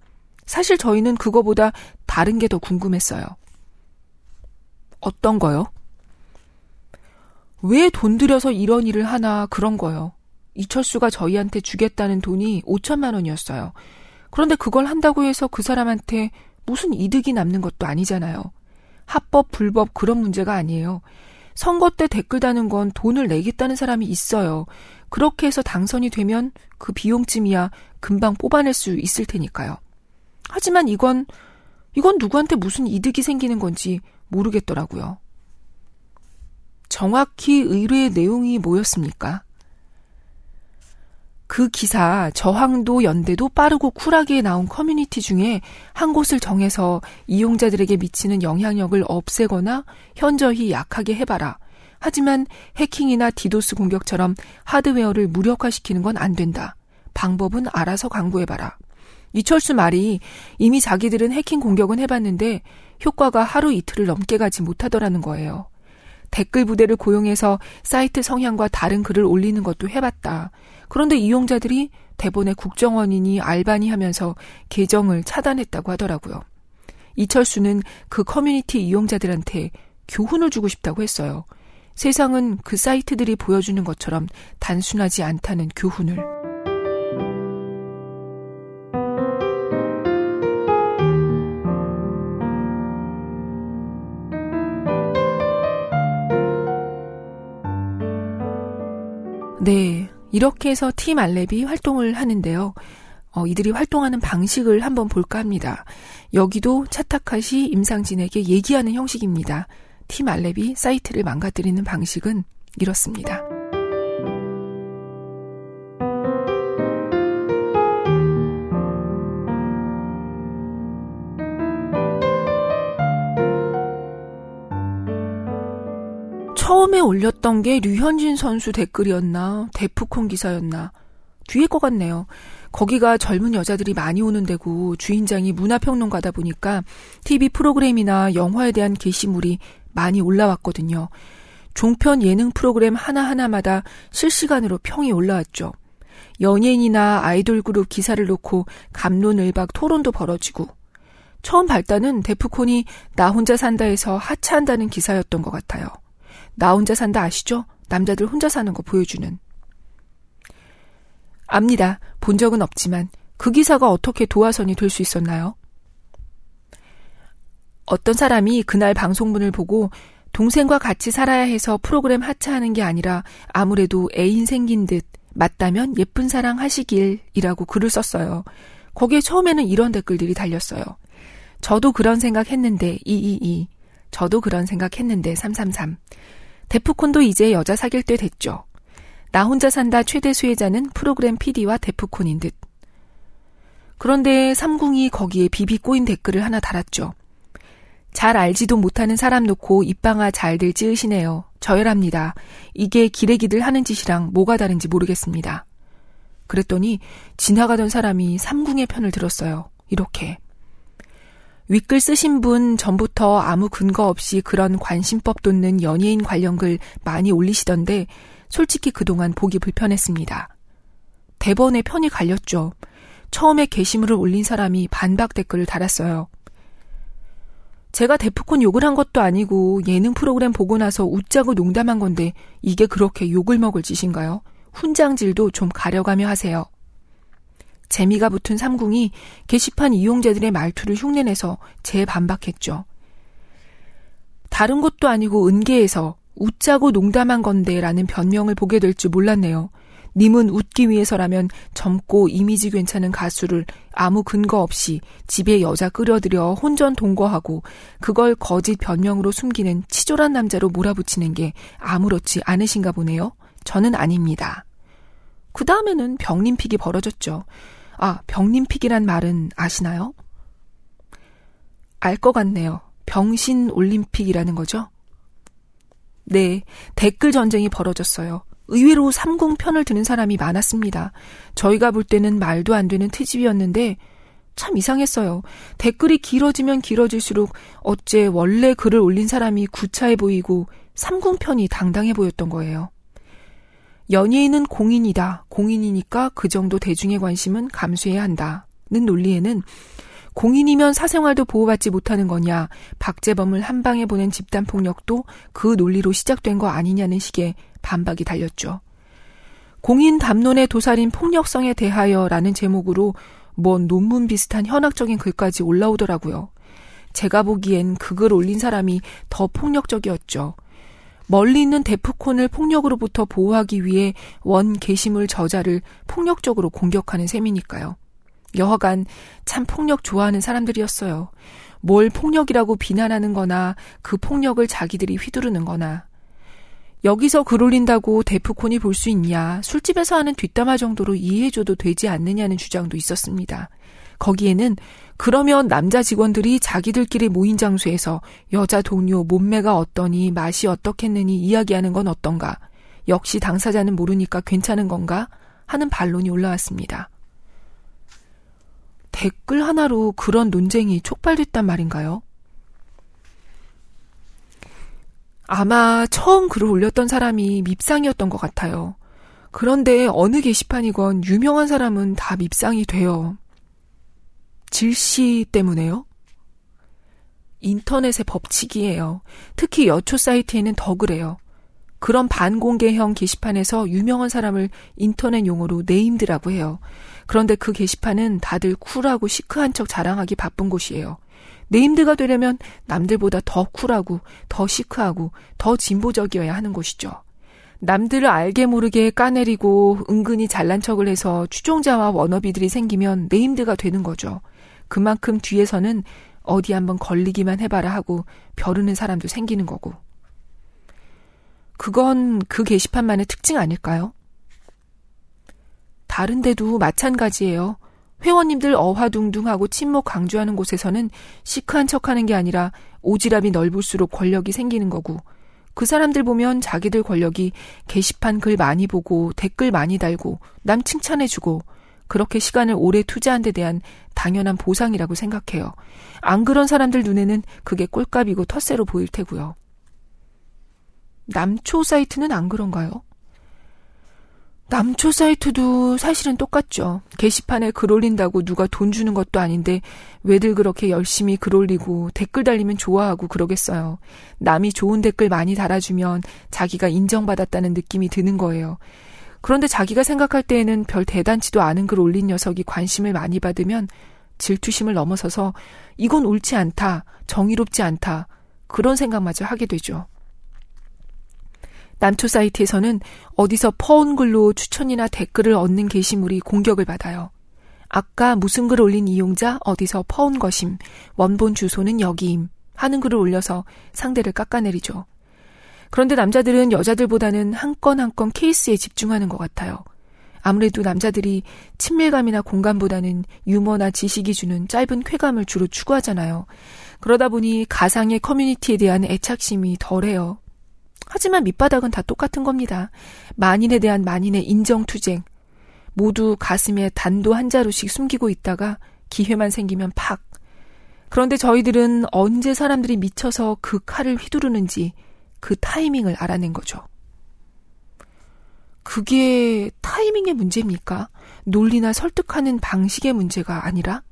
사실 0.45 0.77
저희는 0.77 1.15
그거보다 1.15 1.71
다른 2.05 2.37
게 2.39 2.47
더 2.47 2.59
궁금했어요. 2.59 3.25
어떤 5.01 5.39
거요? 5.39 5.65
왜 7.61 7.89
돈 7.89 8.17
들여서 8.17 8.51
이런 8.51 8.85
일을 8.85 9.03
하나 9.05 9.47
그런 9.47 9.75
거요. 9.77 10.13
이철수가 10.55 11.09
저희한테 11.09 11.61
주겠다는 11.61 12.21
돈이 12.21 12.63
5천만 12.63 13.13
원이었어요. 13.13 13.73
그런데 14.31 14.55
그걸 14.55 14.85
한다고 14.85 15.23
해서 15.23 15.47
그 15.47 15.61
사람한테 15.61 16.31
무슨 16.65 16.93
이득이 16.93 17.33
남는 17.33 17.61
것도 17.61 17.85
아니잖아요. 17.85 18.43
합법, 19.05 19.51
불법 19.51 19.93
그런 19.93 20.17
문제가 20.17 20.55
아니에요. 20.55 21.01
선거 21.53 21.89
때 21.89 22.07
댓글 22.07 22.39
다는 22.39 22.67
건 22.67 22.91
돈을 22.93 23.27
내겠다는 23.27 23.75
사람이 23.75 24.05
있어요. 24.05 24.65
그렇게 25.09 25.47
해서 25.47 25.61
당선이 25.61 26.09
되면 26.09 26.51
그 26.77 26.91
비용쯤이야 26.91 27.71
금방 28.01 28.33
뽑아낼 28.33 28.73
수 28.73 28.97
있을 28.97 29.25
테니까요. 29.25 29.77
하지만 30.49 30.89
이건, 30.89 31.25
이건 31.95 32.17
누구한테 32.19 32.57
무슨 32.57 32.87
이득이 32.87 33.21
생기는 33.21 33.57
건지 33.57 34.01
모르겠더라고요. 34.27 35.17
정확히 36.89 37.61
의뢰의 37.61 38.09
내용이 38.11 38.59
뭐였습니까? 38.59 39.44
그 41.55 41.69
기사 41.69 42.29
저항도 42.31 43.03
연대도 43.03 43.47
빠르고 43.47 43.91
쿨하게 43.91 44.41
나온 44.41 44.67
커뮤니티 44.67 45.21
중에 45.21 45.61
한 45.93 46.11
곳을 46.11 46.37
정해서 46.37 46.99
이용자들에게 47.27 47.95
미치는 47.95 48.43
영향력을 48.43 49.01
없애거나 49.07 49.85
현저히 50.17 50.71
약하게 50.71 51.15
해봐라. 51.15 51.57
하지만 51.99 52.45
해킹이나 52.75 53.31
디도스 53.31 53.77
공격처럼 53.77 54.35
하드웨어를 54.65 55.29
무력화시키는 55.29 56.01
건 56.01 56.17
안 56.17 56.35
된다. 56.35 56.75
방법은 57.13 57.67
알아서 57.71 58.09
강구해봐라. 58.09 58.75
이철수 59.31 59.75
말이 59.75 60.19
이미 60.57 60.81
자기들은 60.81 61.31
해킹 61.31 61.61
공격은 61.61 61.99
해봤는데 61.99 62.63
효과가 63.05 63.45
하루 63.45 63.71
이틀을 63.71 64.07
넘게 64.07 64.37
가지 64.37 64.61
못하더라는 64.61 65.21
거예요. 65.21 65.67
댓글 66.35 66.65
부대를 66.65 66.97
고용해서 66.97 67.59
사이트 67.83 68.21
성향과 68.21 68.67
다른 68.67 69.03
글을 69.03 69.23
올리는 69.23 69.63
것도 69.63 69.87
해봤다. 69.87 70.51
그런데 70.89 71.15
이용자들이 71.15 71.91
대번에 72.17 72.53
국정원이니 72.53 73.39
알바니 73.39 73.87
하면서 73.87 74.35
계정을 74.67 75.23
차단했다고 75.23 75.93
하더라고요. 75.93 76.41
이철수는 77.15 77.83
그 78.09 78.25
커뮤니티 78.25 78.81
이용자들한테 78.85 79.71
교훈을 80.09 80.49
주고 80.49 80.67
싶다고 80.67 81.03
했어요. 81.03 81.45
세상은 81.95 82.57
그 82.65 82.75
사이트들이 82.75 83.37
보여주는 83.37 83.81
것처럼 83.85 84.27
단순하지 84.59 85.23
않다는 85.23 85.69
교훈을. 85.73 86.44
네. 99.65 100.07
이렇게 100.31 100.69
해서 100.69 100.91
팀 100.95 101.17
알렙이 101.17 101.63
활동을 101.63 102.13
하는데요. 102.13 102.75
어, 103.31 103.47
이들이 103.47 103.71
활동하는 103.71 104.19
방식을 104.19 104.81
한번 104.81 105.07
볼까 105.07 105.39
합니다. 105.39 105.85
여기도 106.33 106.85
차타카시 106.85 107.65
임상진에게 107.65 108.45
얘기하는 108.45 108.93
형식입니다. 108.93 109.67
팀 110.07 110.27
알렙이 110.27 110.75
사이트를 110.75 111.23
망가뜨리는 111.23 111.83
방식은 111.83 112.43
이렇습니다. 112.79 113.43
처음에 126.85 126.99
올렸던 126.99 127.63
게 127.63 127.79
류현진 127.79 128.35
선수 128.35 128.71
댓글이었나, 128.71 129.69
데프콘 129.73 130.27
기사였나, 130.27 130.91
뒤에 131.47 131.65
것 131.65 131.79
같네요. 131.79 132.27
거기가 132.71 133.17
젊은 133.17 133.55
여자들이 133.55 133.95
많이 133.95 134.21
오는 134.21 134.45
데고 134.45 134.95
주인장이 134.95 135.51
문화평론가다 135.51 136.29
보니까 136.29 136.83
TV 137.23 137.49
프로그램이나 137.49 138.35
영화에 138.35 138.71
대한 138.71 138.93
게시물이 138.93 139.57
많이 139.93 140.21
올라왔거든요. 140.21 141.09
종편 141.73 142.21
예능 142.21 142.51
프로그램 142.51 142.93
하나하나마다 142.93 143.81
실시간으로 144.11 144.77
평이 144.83 145.11
올라왔죠. 145.11 145.73
연예인이나 146.39 147.21
아이돌 147.23 147.63
그룹 147.63 147.89
기사를 147.89 148.23
놓고 148.23 148.67
감론을박 148.93 149.73
토론도 149.73 150.11
벌어지고 150.11 150.67
처음 151.41 151.65
발단은 151.65 152.21
데프콘이 152.21 152.85
나 153.15 153.31
혼자 153.31 153.57
산다에서 153.57 154.17
하차한다는 154.17 154.89
기사였던 154.89 155.41
것 155.41 155.49
같아요. 155.49 155.87
나 156.55 156.73
혼자 156.73 156.95
산다 156.95 157.21
아시죠? 157.21 157.65
남자들 157.89 158.27
혼자 158.27 158.49
사는 158.49 158.73
거 158.73 158.81
보여주는. 158.81 159.37
압니다. 161.47 161.99
본 162.19 162.37
적은 162.37 162.61
없지만 162.61 163.09
그 163.37 163.51
기사가 163.51 163.89
어떻게 163.91 164.25
도화선이 164.25 164.75
될 164.75 164.89
수 164.89 165.01
있었나요? 165.01 165.55
어떤 167.85 168.15
사람이 168.15 168.63
그날 168.63 168.93
방송문을 168.93 169.51
보고 169.51 169.91
동생과 170.33 170.79
같이 170.79 171.11
살아야 171.11 171.41
해서 171.41 171.79
프로그램 171.81 172.21
하차하는 172.23 172.73
게 172.73 172.81
아니라 172.81 173.23
아무래도 173.53 174.09
애인 174.17 174.45
생긴 174.45 174.85
듯 174.87 175.05
맞다면 175.33 175.95
예쁜 175.97 176.27
사랑 176.27 176.59
하시길이라고 176.59 177.65
글을 177.65 177.89
썼어요. 177.89 178.43
거기에 178.95 179.21
처음에는 179.21 179.65
이런 179.67 179.91
댓글들이 179.91 180.33
달렸어요. 180.33 180.83
저도 181.61 181.91
그런 181.91 182.19
생각 182.19 182.51
했는데 182.51 182.97
222. 183.05 183.67
저도 184.11 184.41
그런 184.41 184.65
생각 184.65 184.97
했는데 184.97 185.35
333. 185.35 185.97
데프콘도 186.69 187.21
이제 187.21 187.51
여자 187.51 187.75
사귈 187.75 188.03
때 188.03 188.17
됐죠. 188.17 188.65
나 189.31 189.43
혼자 189.43 189.69
산다 189.69 190.03
최대 190.03 190.33
수혜자는 190.33 190.91
프로그램 190.93 191.37
PD와 191.37 191.77
데프콘인 191.77 192.39
듯. 192.39 192.53
그런데 193.97 194.53
삼궁이 194.53 195.09
거기에 195.09 195.47
비비 195.47 195.77
꼬인 195.79 196.05
댓글을 196.05 196.43
하나 196.43 196.59
달았죠. 196.59 197.13
잘 198.13 198.37
알지도 198.37 198.77
못하는 198.77 199.17
사람 199.17 199.43
놓고 199.43 199.83
입방아 199.83 200.31
잘들 200.31 200.73
찌으시네요. 200.73 201.43
저열합니다. 201.59 202.33
이게 202.73 203.07
기레기들 203.07 203.61
하는 203.61 203.83
짓이랑 203.83 204.29
뭐가 204.33 204.55
다른지 204.57 204.87
모르겠습니다. 204.87 205.65
그랬더니 206.47 206.99
지나가던 207.37 207.89
사람이 207.89 208.37
삼궁의 208.37 208.85
편을 208.85 209.11
들었어요. 209.11 209.69
이렇게. 209.89 210.37
윗글 211.67 211.99
쓰신 211.99 212.41
분 212.41 212.77
전부터 212.77 213.39
아무 213.39 213.69
근거 213.69 214.07
없이 214.07 214.41
그런 214.41 214.77
관심법 214.77 215.41
돋는 215.41 215.81
연예인 215.81 216.21
관련 216.21 216.57
글 216.57 216.77
많이 217.03 217.31
올리시던데 217.31 218.05
솔직히 218.49 218.91
그동안 218.91 219.33
보기 219.33 219.57
불편했습니다. 219.57 220.49
대번에 221.39 221.81
편이 221.81 222.09
갈렸죠. 222.09 222.73
처음에 223.31 223.65
게시물을 223.65 224.15
올린 224.15 224.43
사람이 224.43 224.89
반박 224.91 225.33
댓글을 225.33 225.65
달았어요. 225.65 226.27
제가 227.91 228.17
데프콘 228.17 228.61
욕을 228.61 228.83
한 228.83 228.93
것도 228.93 229.21
아니고 229.21 229.81
예능 229.87 230.13
프로그램 230.13 230.51
보고 230.51 230.77
나서 230.77 231.05
웃자고 231.05 231.53
농담한 231.53 231.97
건데 231.97 232.33
이게 232.61 232.85
그렇게 232.85 233.31
욕을 233.31 233.57
먹을 233.57 233.81
짓인가요? 233.81 234.41
훈장질도 234.73 235.51
좀 235.51 235.69
가려가며 235.69 236.27
하세요. 236.27 236.65
재미가 237.89 238.29
붙은 238.29 238.57
삼궁이 238.57 239.11
게시판 239.47 239.93
이용자들의 239.93 240.51
말투를 240.51 240.95
흉내내서 240.95 241.57
재반박했죠. 241.83 242.85
다른 244.49 244.81
것도 244.81 245.07
아니고 245.07 245.47
은계에서 245.47 246.15
웃자고 246.35 246.91
농담한 246.91 247.41
건데 247.41 247.79
라는 247.81 248.05
변명을 248.07 248.55
보게 248.55 248.79
될 248.79 248.93
줄 248.93 249.09
몰랐네요. 249.09 249.69
님은 250.17 250.49
웃기 250.49 250.89
위해서라면 250.89 251.49
젊고 251.73 252.29
이미지 252.29 252.69
괜찮은 252.69 253.11
가수를 253.11 253.65
아무 253.91 254.23
근거 254.23 254.61
없이 254.61 255.01
집에 255.27 255.59
여자 255.59 255.89
끌어들여 255.89 256.53
혼전 256.53 256.95
동거하고 256.95 257.63
그걸 257.99 258.33
거짓 258.35 258.77
변명으로 258.77 259.33
숨기는 259.33 259.83
치졸한 259.89 260.31
남자로 260.31 260.69
몰아붙이는 260.69 261.33
게 261.33 261.51
아무렇지 261.79 262.41
않으신가 262.45 262.93
보네요. 262.93 263.33
저는 263.65 263.93
아닙니다. 263.93 264.63
그 265.51 265.65
다음에는 265.65 266.17
병림픽이 266.17 266.77
벌어졌죠. 266.77 267.43
아, 267.97 268.19
병림픽이란 268.27 269.05
말은 269.05 269.51
아시나요? 269.55 270.13
알 271.99 272.17
것 272.17 272.31
같네요. 272.31 272.81
병신 273.05 273.71
올림픽이라는 273.71 274.55
거죠? 274.55 274.89
네, 276.25 276.63
댓글 276.95 277.31
전쟁이 277.31 277.69
벌어졌어요. 277.69 278.43
의외로 278.67 279.11
삼공 279.11 279.55
편을 279.57 279.85
드는 279.85 280.03
사람이 280.03 280.37
많았습니다. 280.37 281.11
저희가 281.53 281.91
볼 281.91 282.03
때는 282.03 282.39
말도 282.39 282.73
안 282.73 282.87
되는 282.87 283.09
트집이었는데 283.09 283.97
참 284.55 284.77
이상했어요. 284.77 285.43
댓글이 285.77 286.17
길어지면 286.19 286.81
길어질수록 286.81 287.53
어째 287.81 288.25
원래 288.27 288.73
글을 288.73 288.99
올린 288.99 289.27
사람이 289.27 289.67
구차해 289.67 290.15
보이고 290.15 290.67
삼궁 290.95 291.37
편이 291.39 291.67
당당해 291.69 292.13
보였던 292.13 292.49
거예요. 292.49 292.89
연예인은 294.11 294.65
공인이다. 294.65 295.45
공인이니까 295.49 296.31
그 296.35 296.47
정도 296.47 296.77
대중의 296.79 297.19
관심은 297.19 297.69
감수해야 297.69 298.21
한다. 298.21 298.67
는 298.91 299.05
논리에는 299.05 299.63
공인이면 300.35 300.93
사생활도 300.93 301.45
보호받지 301.45 301.89
못하는 301.89 302.27
거냐, 302.27 302.69
박재범을 302.99 303.61
한 303.61 303.81
방에 303.81 304.05
보낸 304.05 304.29
집단 304.29 304.63
폭력도 304.65 305.23
그 305.53 305.75
논리로 305.75 306.11
시작된 306.11 306.59
거 306.59 306.67
아니냐는 306.67 307.17
식의 307.17 307.55
반박이 307.81 308.25
달렸죠. 308.25 308.81
공인 309.81 310.19
담론의 310.19 310.67
도살인 310.67 311.09
폭력성에 311.09 311.73
대하여 311.73 312.27
라는 312.27 312.53
제목으로 312.53 313.15
뭐 313.55 313.79
논문 313.79 314.27
비슷한 314.27 314.65
현학적인 314.65 315.17
글까지 315.17 315.63
올라오더라고요. 315.63 316.49
제가 317.13 317.43
보기엔 317.43 317.95
그 317.95 318.13
글 318.13 318.33
올린 318.33 318.59
사람이 318.59 319.01
더 319.29 319.47
폭력적이었죠. 319.47 320.55
멀리 321.27 321.61
있는 321.61 321.83
데프콘을 321.83 322.47
폭력으로부터 322.47 323.25
보호하기 323.25 323.85
위해 323.85 324.13
원 324.41 324.73
게시물 324.73 325.27
저자를 325.27 325.81
폭력적으로 326.07 326.69
공격하는 326.69 327.27
셈이니까요. 327.27 327.95
여하간 328.57 329.05
참 329.43 329.65
폭력 329.65 330.03
좋아하는 330.03 330.39
사람들이었어요. 330.39 331.29
뭘 331.81 332.09
폭력이라고 332.09 332.75
비난하는 332.77 333.33
거나 333.33 333.75
그 334.01 334.17
폭력을 334.17 334.65
자기들이 334.65 335.17
휘두르는 335.17 335.65
거나. 335.65 336.05
여기서 337.03 337.43
글 337.43 337.61
올린다고 337.61 338.23
데프콘이 338.23 338.79
볼 338.79 338.95
수 338.95 339.09
있냐, 339.09 339.61
술집에서 339.63 340.15
하는 340.15 340.33
뒷담화 340.33 340.77
정도로 340.77 341.13
이해해줘도 341.13 341.75
되지 341.75 342.07
않느냐는 342.07 342.57
주장도 342.57 342.97
있었습니다. 342.97 343.69
거기에는 344.19 344.75
그러면 345.17 345.67
남자 345.67 346.03
직원들이 346.03 346.59
자기들끼리 346.59 347.29
모인 347.29 347.57
장소에서 347.57 348.21
여자 348.53 348.81
동료 348.81 349.23
몸매가 349.23 349.77
어떠니 349.77 350.31
맛이 350.31 350.67
어떻겠느니 350.67 351.37
이야기하는 351.37 351.93
건 351.93 352.07
어떤가? 352.07 352.57
역시 353.07 353.39
당사자는 353.39 353.95
모르니까 353.95 354.41
괜찮은 354.41 354.87
건가? 354.87 355.29
하는 355.65 355.89
반론이 355.89 356.29
올라왔습니다. 356.29 357.09
댓글 359.11 359.63
하나로 359.63 360.11
그런 360.11 360.49
논쟁이 360.49 360.99
촉발됐단 361.01 361.65
말인가요? 361.65 362.21
아마 365.47 366.05
처음 366.07 366.49
글을 366.49 366.67
올렸던 366.67 367.07
사람이 367.07 367.61
밉상이었던 367.61 368.29
것 368.29 368.37
같아요. 368.37 368.95
그런데 369.51 370.07
어느 370.11 370.41
게시판이건 370.41 371.23
유명한 371.23 371.67
사람은 371.67 372.15
다 372.15 372.35
밉상이 372.35 372.85
돼요. 372.85 373.37
질시 374.69 375.45
때문에요? 375.51 376.05
인터넷의 377.61 378.25
법칙이에요. 378.25 379.21
특히 379.55 379.87
여초 379.87 380.17
사이트에는 380.17 380.73
더 380.75 380.95
그래요. 380.95 381.37
그런 381.99 382.27
반공개형 382.27 383.15
게시판에서 383.15 383.89
유명한 383.89 384.29
사람을 384.29 384.69
인터넷 384.95 385.45
용어로 385.47 385.83
네임드라고 385.87 386.51
해요. 386.51 386.79
그런데 387.25 387.55
그 387.55 387.71
게시판은 387.71 388.39
다들 388.41 388.75
쿨하고 388.75 389.27
시크한 389.27 389.73
척 389.73 389.89
자랑하기 389.89 390.35
바쁜 390.35 390.69
곳이에요. 390.69 391.17
네임드가 391.69 392.13
되려면 392.13 392.59
남들보다 392.85 393.41
더 393.43 393.63
쿨하고 393.71 394.19
더 394.49 394.67
시크하고 394.67 395.31
더 395.57 395.75
진보적이어야 395.75 396.53
하는 396.53 396.73
곳이죠. 396.73 397.23
남들을 397.79 398.27
알게 398.27 398.67
모르게 398.67 399.09
까내리고 399.09 399.99
은근히 400.09 400.47
잘난 400.47 400.81
척을 400.81 401.07
해서 401.07 401.47
추종자와 401.49 402.11
워너비들이 402.11 402.69
생기면 402.69 403.29
네임드가 403.31 403.75
되는 403.75 404.03
거죠. 404.03 404.41
그만큼 404.95 405.41
뒤에서는 405.41 406.05
어디 406.41 406.71
한번 406.71 406.97
걸리기만 406.97 407.59
해봐라 407.59 407.91
하고 407.91 408.23
벼르는 408.55 408.95
사람도 408.95 409.27
생기는 409.27 409.65
거고. 409.65 409.91
그건 411.75 412.39
그 412.47 412.63
게시판만의 412.63 413.25
특징 413.25 413.57
아닐까요? 413.57 414.13
다른 416.07 416.41
데도 416.41 416.77
마찬가지예요. 416.77 417.75
회원님들 418.23 418.73
어화둥둥하고 418.73 419.67
침묵 419.67 420.05
강조하는 420.05 420.55
곳에서는 420.55 421.09
시크한 421.43 421.87
척하는 421.87 422.25
게 422.25 422.33
아니라 422.33 422.71
오지랖이 423.01 423.51
넓을수록 423.51 424.11
권력이 424.11 424.53
생기는 424.53 424.89
거고 424.89 425.17
그 425.73 425.85
사람들 425.85 426.23
보면 426.23 426.61
자기들 426.61 427.03
권력이 427.03 427.51
게시판 427.89 428.39
글 428.39 428.55
많이 428.55 428.87
보고 428.87 429.33
댓글 429.35 429.71
많이 429.71 429.97
달고 429.97 430.39
남 430.61 430.81
칭찬해주고 430.81 431.63
그렇게 432.07 432.39
시간을 432.39 432.75
오래 432.77 433.03
투자한 433.03 433.41
데 433.41 433.51
대한 433.51 433.81
당연한 434.13 434.57
보상이라고 434.57 435.15
생각해요. 435.15 435.73
안 436.21 436.45
그런 436.45 436.67
사람들 436.67 437.03
눈에는 437.03 437.43
그게 437.63 437.85
꼴값이고 437.85 438.45
텃세로 438.45 438.85
보일 438.85 439.07
테고요. 439.07 439.55
남초 441.25 441.83
사이트는 441.83 442.31
안 442.31 442.49
그런가요? 442.49 443.03
남초 444.67 445.11
사이트도 445.11 445.97
사실은 445.97 446.37
똑같죠. 446.37 447.01
게시판에 447.19 447.69
글 447.69 447.91
올린다고 447.91 448.43
누가 448.43 448.65
돈 448.65 448.91
주는 448.91 449.13
것도 449.13 449.39
아닌데 449.39 449.81
왜들 450.23 450.55
그렇게 450.55 450.89
열심히 450.89 451.37
글 451.37 451.55
올리고 451.55 452.09
댓글 452.15 452.43
달리면 452.43 452.77
좋아하고 452.77 453.27
그러겠어요. 453.27 453.99
남이 454.39 454.73
좋은 454.73 455.01
댓글 455.01 455.29
많이 455.29 455.53
달아주면 455.53 456.23
자기가 456.49 456.87
인정받았다는 456.87 457.75
느낌이 457.75 458.09
드는 458.09 458.37
거예요. 458.37 458.79
그런데 459.45 459.67
자기가 459.67 460.01
생각할 460.01 460.41
때에는 460.41 460.85
별 460.85 461.05
대단치도 461.05 461.61
않은 461.61 461.85
글 461.85 461.99
올린 461.99 462.25
녀석이 462.25 462.63
관심을 462.63 463.13
많이 463.13 463.39
받으면 463.39 463.87
질투심을 464.39 464.95
넘어서서 464.95 465.53
이건 465.97 466.25
옳지 466.25 466.55
않다, 466.55 467.05
정의롭지 467.27 467.83
않다, 467.83 468.27
그런 468.65 468.95
생각마저 468.95 469.45
하게 469.45 469.67
되죠. 469.67 470.07
남초 471.99 472.27
사이트에서는 472.27 473.01
어디서 473.35 473.73
퍼온 473.77 474.15
글로 474.15 474.51
추천이나 474.51 475.07
댓글을 475.07 475.53
얻는 475.53 475.89
게시물이 475.89 476.39
공격을 476.39 476.83
받아요. 476.85 477.29
아까 477.87 478.35
무슨 478.35 478.67
글 478.67 478.81
올린 478.81 479.07
이용자 479.07 479.59
어디서 479.63 480.05
퍼온 480.07 480.39
것임, 480.39 480.79
원본 481.17 481.53
주소는 481.53 482.01
여기임 482.01 482.49
하는 482.73 482.99
글을 482.99 483.19
올려서 483.19 483.63
상대를 483.93 484.31
깎아내리죠. 484.31 485.05
그런데 485.91 486.15
남자들은 486.15 486.71
여자들보다는 486.71 487.53
한 487.53 487.75
건 487.75 487.99
한 487.99 488.11
건 488.15 488.31
케이스에 488.31 488.77
집중하는 488.77 489.29
것 489.29 489.37
같아요. 489.37 489.83
아무래도 490.41 490.81
남자들이 490.81 491.41
친밀감이나 491.79 492.41
공감보다는 492.41 493.23
유머나 493.47 493.91
지식이 493.91 494.33
주는 494.33 494.67
짧은 494.67 495.01
쾌감을 495.03 495.45
주로 495.45 495.65
추구하잖아요. 495.67 496.45
그러다 496.99 497.29
보니 497.29 497.65
가상의 497.67 498.19
커뮤니티에 498.19 498.77
대한 498.77 499.03
애착심이 499.05 499.77
덜해요. 499.79 500.37
하지만 501.07 501.43
밑바닥은 501.43 501.91
다 501.91 502.01
똑같은 502.03 502.43
겁니다. 502.43 502.91
만인에 503.35 503.79
대한 503.79 504.03
만인의 504.03 504.43
인정투쟁. 504.43 505.23
모두 505.93 506.35
가슴에 506.39 506.89
단도 506.93 507.33
한 507.33 507.49
자루씩 507.49 507.89
숨기고 507.89 508.29
있다가 508.29 508.77
기회만 509.09 509.49
생기면 509.49 509.91
팍. 509.95 510.21
그런데 511.09 511.37
저희들은 511.37 512.05
언제 512.11 512.53
사람들이 512.53 512.97
미쳐서 512.97 513.57
그 513.61 513.79
칼을 513.85 514.15
휘두르는지 514.17 514.93
그 515.39 515.55
타이밍을 515.55 516.15
알아낸 516.17 516.53
거죠. 516.53 516.85
그게 518.83 519.71
타이밍의 519.81 520.33
문제입니까? 520.33 521.09
논리나 521.45 521.93
설득하는 521.93 522.59
방식의 522.59 523.13
문제가 523.13 523.65
아니라? 523.65 524.03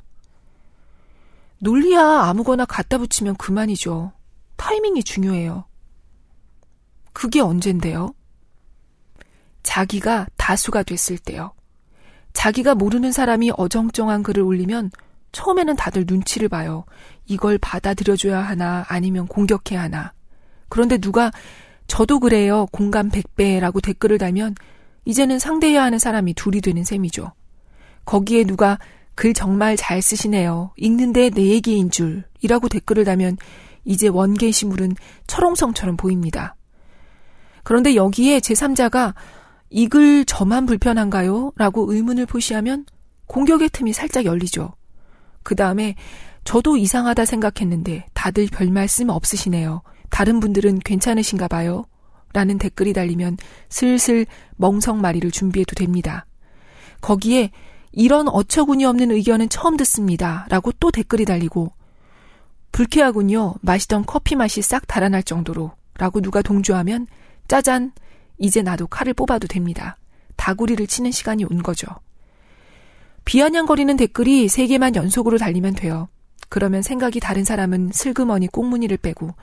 논리야 1.59 2.01
아무거나 2.23 2.65
갖다 2.65 2.97
붙이면 2.97 3.35
그만이죠. 3.35 4.11
타이밍이 4.57 5.03
중요해요. 5.03 5.65
그게 7.13 7.39
언젠데요? 7.39 8.13
자기가 9.61 10.27
다수가 10.35 10.83
됐을 10.83 11.17
때요. 11.17 11.53
자기가 12.33 12.75
모르는 12.75 13.11
사람이 13.11 13.51
어정쩡한 13.55 14.23
글을 14.23 14.43
올리면 14.43 14.91
처음에는 15.31 15.75
다들 15.75 16.05
눈치를 16.07 16.49
봐요. 16.49 16.85
이걸 17.25 17.57
받아들여줘야 17.57 18.39
하나 18.39 18.85
아니면 18.87 19.27
공격해야 19.27 19.81
하나. 19.81 20.13
그런데 20.73 20.97
누가 20.97 21.31
저도 21.85 22.19
그래요. 22.19 22.65
공감 22.71 23.11
100배라고 23.11 23.79
댓글을 23.79 24.17
달면 24.17 24.55
이제는 25.05 25.37
상대해야 25.37 25.83
하는 25.83 25.99
사람이 25.99 26.33
둘이 26.33 26.61
되는 26.61 26.83
셈이죠. 26.83 27.31
거기에 28.05 28.43
누가 28.43 28.79
글 29.13 29.35
정말 29.35 29.77
잘 29.77 30.01
쓰시네요. 30.01 30.71
읽는데 30.77 31.29
내 31.29 31.43
얘기인 31.45 31.91
줄. 31.91 32.23
이라고 32.41 32.69
댓글을 32.69 33.03
달면 33.05 33.37
이제 33.85 34.07
원게시물은 34.07 34.95
철옹성처럼 35.27 35.95
보입니다. 35.95 36.55
그런데 37.63 37.93
여기에 37.93 38.39
제3자가 38.39 39.13
이 39.69 39.87
글 39.87 40.25
저만 40.25 40.65
불편한가요? 40.65 41.51
라고 41.55 41.93
의문을 41.93 42.25
표시하면 42.25 42.87
공격의 43.27 43.69
틈이 43.69 43.93
살짝 43.93 44.25
열리죠. 44.25 44.73
그 45.43 45.53
다음에 45.53 45.93
저도 46.45 46.77
이상하다 46.77 47.25
생각했는데 47.25 48.07
다들 48.15 48.47
별 48.51 48.69
말씀 48.71 49.09
없으시네요. 49.09 49.83
다른 50.13 50.39
분들은 50.39 50.77
괜찮으신가 50.77 51.47
봐요. 51.47 51.85
라는 52.33 52.59
댓글이 52.59 52.93
달리면 52.93 53.37
슬슬 53.69 54.27
멍석마리를 54.57 55.31
준비해도 55.31 55.73
됩니다. 55.73 56.27
거기에 57.01 57.49
이런 57.91 58.27
어처구니 58.27 58.85
없는 58.85 59.09
의견은 59.09 59.49
처음 59.49 59.75
듣습니다. 59.75 60.45
라고 60.49 60.71
또 60.73 60.91
댓글이 60.91 61.25
달리고 61.25 61.71
불쾌하군요. 62.71 63.55
마시던 63.61 64.05
커피 64.05 64.35
맛이 64.35 64.61
싹 64.61 64.85
달아날 64.85 65.23
정도로 65.23 65.71
라고 65.97 66.21
누가 66.21 66.43
동조하면 66.43 67.07
짜잔 67.47 67.91
이제 68.37 68.61
나도 68.61 68.85
칼을 68.85 69.15
뽑아도 69.15 69.47
됩니다. 69.47 69.97
다구리를 70.35 70.85
치는 70.85 71.09
시간이 71.09 71.43
온 71.45 71.63
거죠. 71.63 71.87
비아냥거리는 73.25 73.97
댓글이 73.97 74.45
3개만 74.45 74.93
연속으로 74.93 75.39
달리면 75.39 75.73
돼요. 75.73 76.07
그러면 76.49 76.83
생각이 76.83 77.19
다른 77.19 77.43
사람은 77.43 77.89
슬그머니 77.93 78.45
꽁무니를 78.45 78.97
빼고 78.97 79.33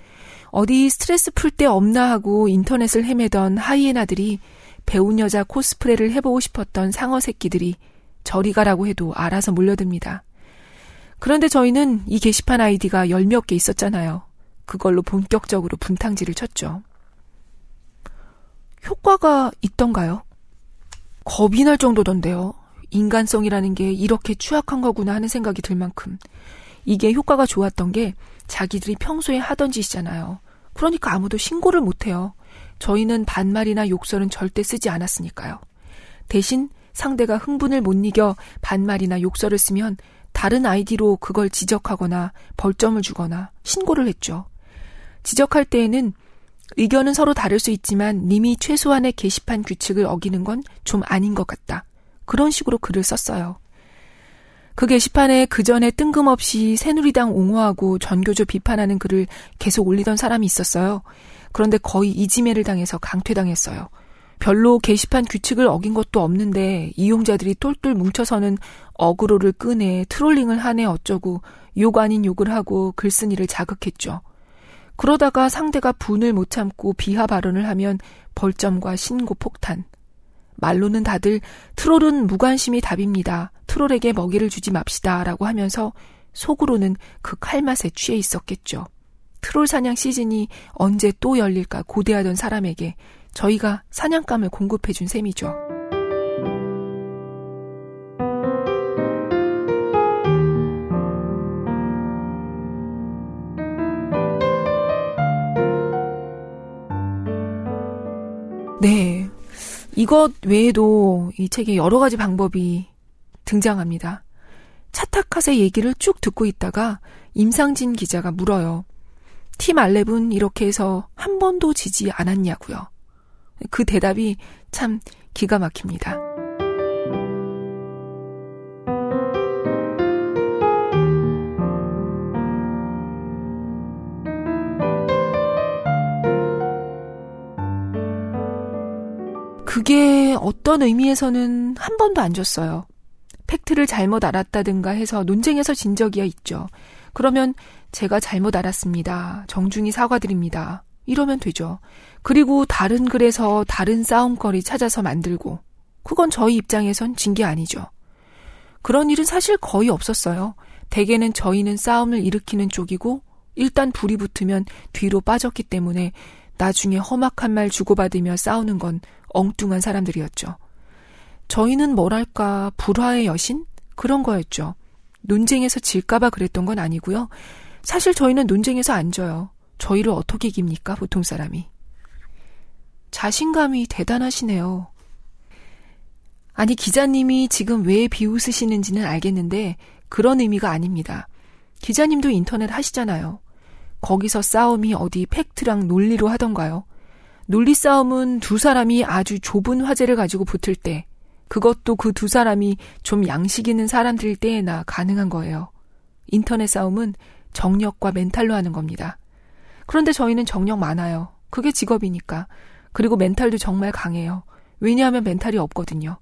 어디 0.50 0.88
스트레스 0.90 1.30
풀 1.30 1.50
데 1.50 1.66
없나 1.66 2.10
하고 2.10 2.48
인터넷을 2.48 3.04
헤매던 3.04 3.58
하이에나들이 3.58 4.40
배운 4.86 5.18
여자 5.18 5.44
코스프레를 5.44 6.10
해보고 6.12 6.40
싶었던 6.40 6.90
상어 6.92 7.20
새끼들이 7.20 7.76
저리 8.24 8.52
가라고 8.52 8.86
해도 8.86 9.12
알아서 9.14 9.52
몰려듭니다. 9.52 10.22
그런데 11.18 11.48
저희는 11.48 12.02
이 12.06 12.18
게시판 12.18 12.60
아이디가 12.60 13.10
열 13.10 13.24
몇 13.26 13.46
개 13.46 13.54
있었잖아요. 13.54 14.22
그걸로 14.64 15.02
본격적으로 15.02 15.76
분탕질을 15.78 16.34
쳤죠. 16.34 16.82
효과가 18.88 19.50
있던가요? 19.60 20.22
겁이 21.24 21.64
날 21.64 21.76
정도던데요. 21.78 22.54
인간성이라는 22.90 23.74
게 23.74 23.92
이렇게 23.92 24.34
취약한 24.34 24.80
거구나 24.80 25.14
하는 25.14 25.28
생각이 25.28 25.62
들 25.62 25.76
만큼 25.76 26.18
이게 26.84 27.12
효과가 27.12 27.46
좋았던 27.46 27.92
게 27.92 28.14
자기들이 28.50 28.96
평소에 28.96 29.38
하던 29.38 29.70
짓이잖아요. 29.70 30.40
그러니까 30.74 31.14
아무도 31.14 31.38
신고를 31.38 31.80
못해요. 31.80 32.34
저희는 32.80 33.24
반말이나 33.24 33.88
욕설은 33.88 34.28
절대 34.28 34.62
쓰지 34.62 34.90
않았으니까요. 34.90 35.58
대신 36.28 36.68
상대가 36.92 37.36
흥분을 37.38 37.80
못 37.80 37.94
이겨 38.04 38.36
반말이나 38.60 39.20
욕설을 39.22 39.56
쓰면 39.56 39.96
다른 40.32 40.66
아이디로 40.66 41.16
그걸 41.16 41.48
지적하거나 41.50 42.32
벌점을 42.56 43.00
주거나 43.02 43.50
신고를 43.62 44.08
했죠. 44.08 44.46
지적할 45.22 45.64
때에는 45.64 46.12
의견은 46.76 47.14
서로 47.14 47.34
다를 47.34 47.58
수 47.58 47.70
있지만 47.70 48.28
님이 48.28 48.56
최소한의 48.56 49.12
게시판 49.12 49.62
규칙을 49.62 50.06
어기는 50.06 50.44
건 50.44 50.62
좀 50.84 51.02
아닌 51.06 51.34
것 51.34 51.46
같다. 51.46 51.84
그런 52.24 52.50
식으로 52.50 52.78
글을 52.78 53.02
썼어요. 53.04 53.58
그 54.80 54.86
게시판에 54.86 55.44
그 55.44 55.62
전에 55.62 55.90
뜬금없이 55.90 56.74
새누리당 56.78 57.36
옹호하고 57.36 57.98
전교조 57.98 58.46
비판하는 58.46 58.98
글을 58.98 59.26
계속 59.58 59.86
올리던 59.86 60.16
사람이 60.16 60.46
있었어요. 60.46 61.02
그런데 61.52 61.76
거의 61.76 62.12
이지매를 62.12 62.64
당해서 62.64 62.96
강퇴당했어요. 62.96 63.90
별로 64.38 64.78
게시판 64.78 65.26
규칙을 65.26 65.66
어긴 65.66 65.92
것도 65.92 66.22
없는데 66.22 66.92
이용자들이 66.96 67.56
똘똘 67.56 67.92
뭉쳐서는 67.92 68.56
어그로를 68.94 69.52
끄네, 69.52 70.06
트롤링을 70.08 70.56
하네 70.56 70.86
어쩌고 70.86 71.42
욕 71.76 71.98
아닌 71.98 72.24
욕을 72.24 72.50
하고 72.50 72.94
글쓴이를 72.96 73.48
자극했죠. 73.48 74.22
그러다가 74.96 75.50
상대가 75.50 75.92
분을 75.92 76.32
못 76.32 76.48
참고 76.48 76.94
비하 76.94 77.26
발언을 77.26 77.68
하면 77.68 77.98
벌점과 78.34 78.96
신고 78.96 79.34
폭탄. 79.34 79.84
말로는 80.60 81.02
다들 81.02 81.40
트롤은 81.76 82.26
무관심이 82.26 82.80
답입니다. 82.80 83.52
트롤에게 83.66 84.12
먹이를 84.12 84.48
주지 84.48 84.70
맙시다. 84.70 85.24
라고 85.24 85.46
하면서 85.46 85.92
속으로는 86.32 86.96
그 87.22 87.36
칼맛에 87.38 87.90
취해 87.90 88.16
있었겠죠. 88.18 88.86
트롤 89.40 89.66
사냥 89.66 89.94
시즌이 89.94 90.48
언제 90.72 91.12
또 91.20 91.38
열릴까 91.38 91.84
고대하던 91.86 92.34
사람에게 92.34 92.94
저희가 93.32 93.82
사냥감을 93.90 94.50
공급해준 94.50 95.06
셈이죠. 95.06 95.54
네. 108.80 109.28
이것 109.96 110.32
외에도 110.46 111.30
이 111.38 111.48
책에 111.48 111.76
여러 111.76 111.98
가지 111.98 112.16
방법이 112.16 112.88
등장합니다. 113.44 114.24
차타카세 114.92 115.58
얘기를 115.58 115.94
쭉 115.94 116.20
듣고 116.20 116.46
있다가 116.46 117.00
임상진 117.34 117.94
기자가 117.94 118.30
물어요. 118.30 118.84
팀 119.58 119.78
알렙은 119.78 120.32
이렇게 120.32 120.66
해서 120.66 121.08
한 121.14 121.38
번도 121.38 121.74
지지 121.74 122.10
않았냐고요. 122.10 122.88
그 123.70 123.84
대답이 123.84 124.36
참 124.70 125.00
기가 125.34 125.58
막힙니다. 125.58 126.29
그게 139.80 140.36
어떤 140.38 140.82
의미에서는 140.82 141.74
한 141.78 141.96
번도 141.96 142.20
안 142.20 142.34
줬어요. 142.34 142.86
팩트를 143.46 143.86
잘못 143.86 144.26
알았다든가 144.26 144.90
해서 144.90 145.24
논쟁에서 145.24 145.72
진 145.72 145.96
적이야 145.96 146.24
있죠. 146.24 146.68
그러면 147.14 147.54
제가 147.90 148.20
잘못 148.20 148.54
알았습니다. 148.56 149.44
정중히 149.48 149.90
사과드립니다. 149.90 150.84
이러면 151.06 151.38
되죠. 151.40 151.78
그리고 152.20 152.66
다른 152.66 153.06
글에서 153.06 153.64
다른 153.66 154.02
싸움거리 154.04 154.62
찾아서 154.62 155.00
만들고 155.00 155.60
그건 156.02 156.28
저희 156.28 156.56
입장에선 156.56 157.16
진 157.16 157.32
게 157.32 157.44
아니죠. 157.44 157.86
그런 158.82 159.08
일은 159.08 159.24
사실 159.24 159.56
거의 159.56 159.88
없었어요. 159.88 160.56
대개는 160.90 161.32
저희는 161.32 161.78
싸움을 161.78 162.22
일으키는 162.22 162.68
쪽이고 162.68 163.22
일단 163.54 163.92
불이 163.92 164.18
붙으면 164.18 164.66
뒤로 164.92 165.22
빠졌기 165.22 165.62
때문에 165.62 166.12
나중에 166.58 166.98
험악한 166.98 167.52
말 167.52 167.70
주고받으며 167.70 168.36
싸우는 168.36 168.78
건 168.78 169.00
엉뚱한 169.32 169.80
사람들이었죠. 169.80 170.56
저희는 171.48 171.94
뭐랄까, 171.94 172.70
불화의 172.76 173.26
여신? 173.26 173.66
그런 173.96 174.22
거였죠. 174.22 174.74
논쟁에서 175.22 175.80
질까봐 175.80 176.30
그랬던 176.30 176.64
건 176.64 176.78
아니고요. 176.78 177.28
사실 177.82 178.14
저희는 178.14 178.46
논쟁에서 178.46 178.92
안 178.92 179.10
져요. 179.10 179.50
저희를 179.78 180.12
어떻게 180.12 180.48
이깁니까, 180.48 180.94
보통 180.94 181.22
사람이. 181.22 181.68
자신감이 183.10 183.86
대단하시네요. 183.88 184.88
아니, 186.52 186.74
기자님이 186.74 187.48
지금 187.48 187.86
왜 187.86 188.06
비웃으시는지는 188.06 189.04
알겠는데, 189.04 189.76
그런 190.08 190.40
의미가 190.40 190.70
아닙니다. 190.70 191.26
기자님도 191.80 192.30
인터넷 192.30 192.70
하시잖아요. 192.70 193.40
거기서 194.00 194.42
싸움이 194.42 194.94
어디 194.94 195.26
팩트랑 195.26 195.88
논리로 195.88 196.28
하던가요? 196.28 196.84
논리 197.50 197.74
싸움은 197.74 198.38
두 198.38 198.58
사람이 198.58 199.04
아주 199.04 199.40
좁은 199.40 199.80
화제를 199.80 200.14
가지고 200.14 200.44
붙을 200.44 200.76
때 200.76 201.04
그것도 201.48 201.96
그 201.96 202.12
두 202.12 202.28
사람이 202.28 202.76
좀 203.02 203.26
양식 203.26 203.66
있는 203.66 203.88
사람들일 203.88 204.36
때에나 204.36 204.84
가능한 204.86 205.30
거예요. 205.30 205.72
인터넷 206.28 206.68
싸움은 206.68 207.14
정력과 207.52 208.12
멘탈로 208.12 208.54
하는 208.54 208.70
겁니다. 208.70 209.18
그런데 209.86 210.12
저희는 210.12 210.46
정력 210.46 210.78
많아요. 210.78 211.30
그게 211.50 211.72
직업이니까. 211.72 212.46
그리고 212.92 213.16
멘탈도 213.16 213.58
정말 213.58 213.90
강해요. 213.90 214.44
왜냐하면 214.78 215.24
멘탈이 215.24 215.58
없거든요. 215.58 216.18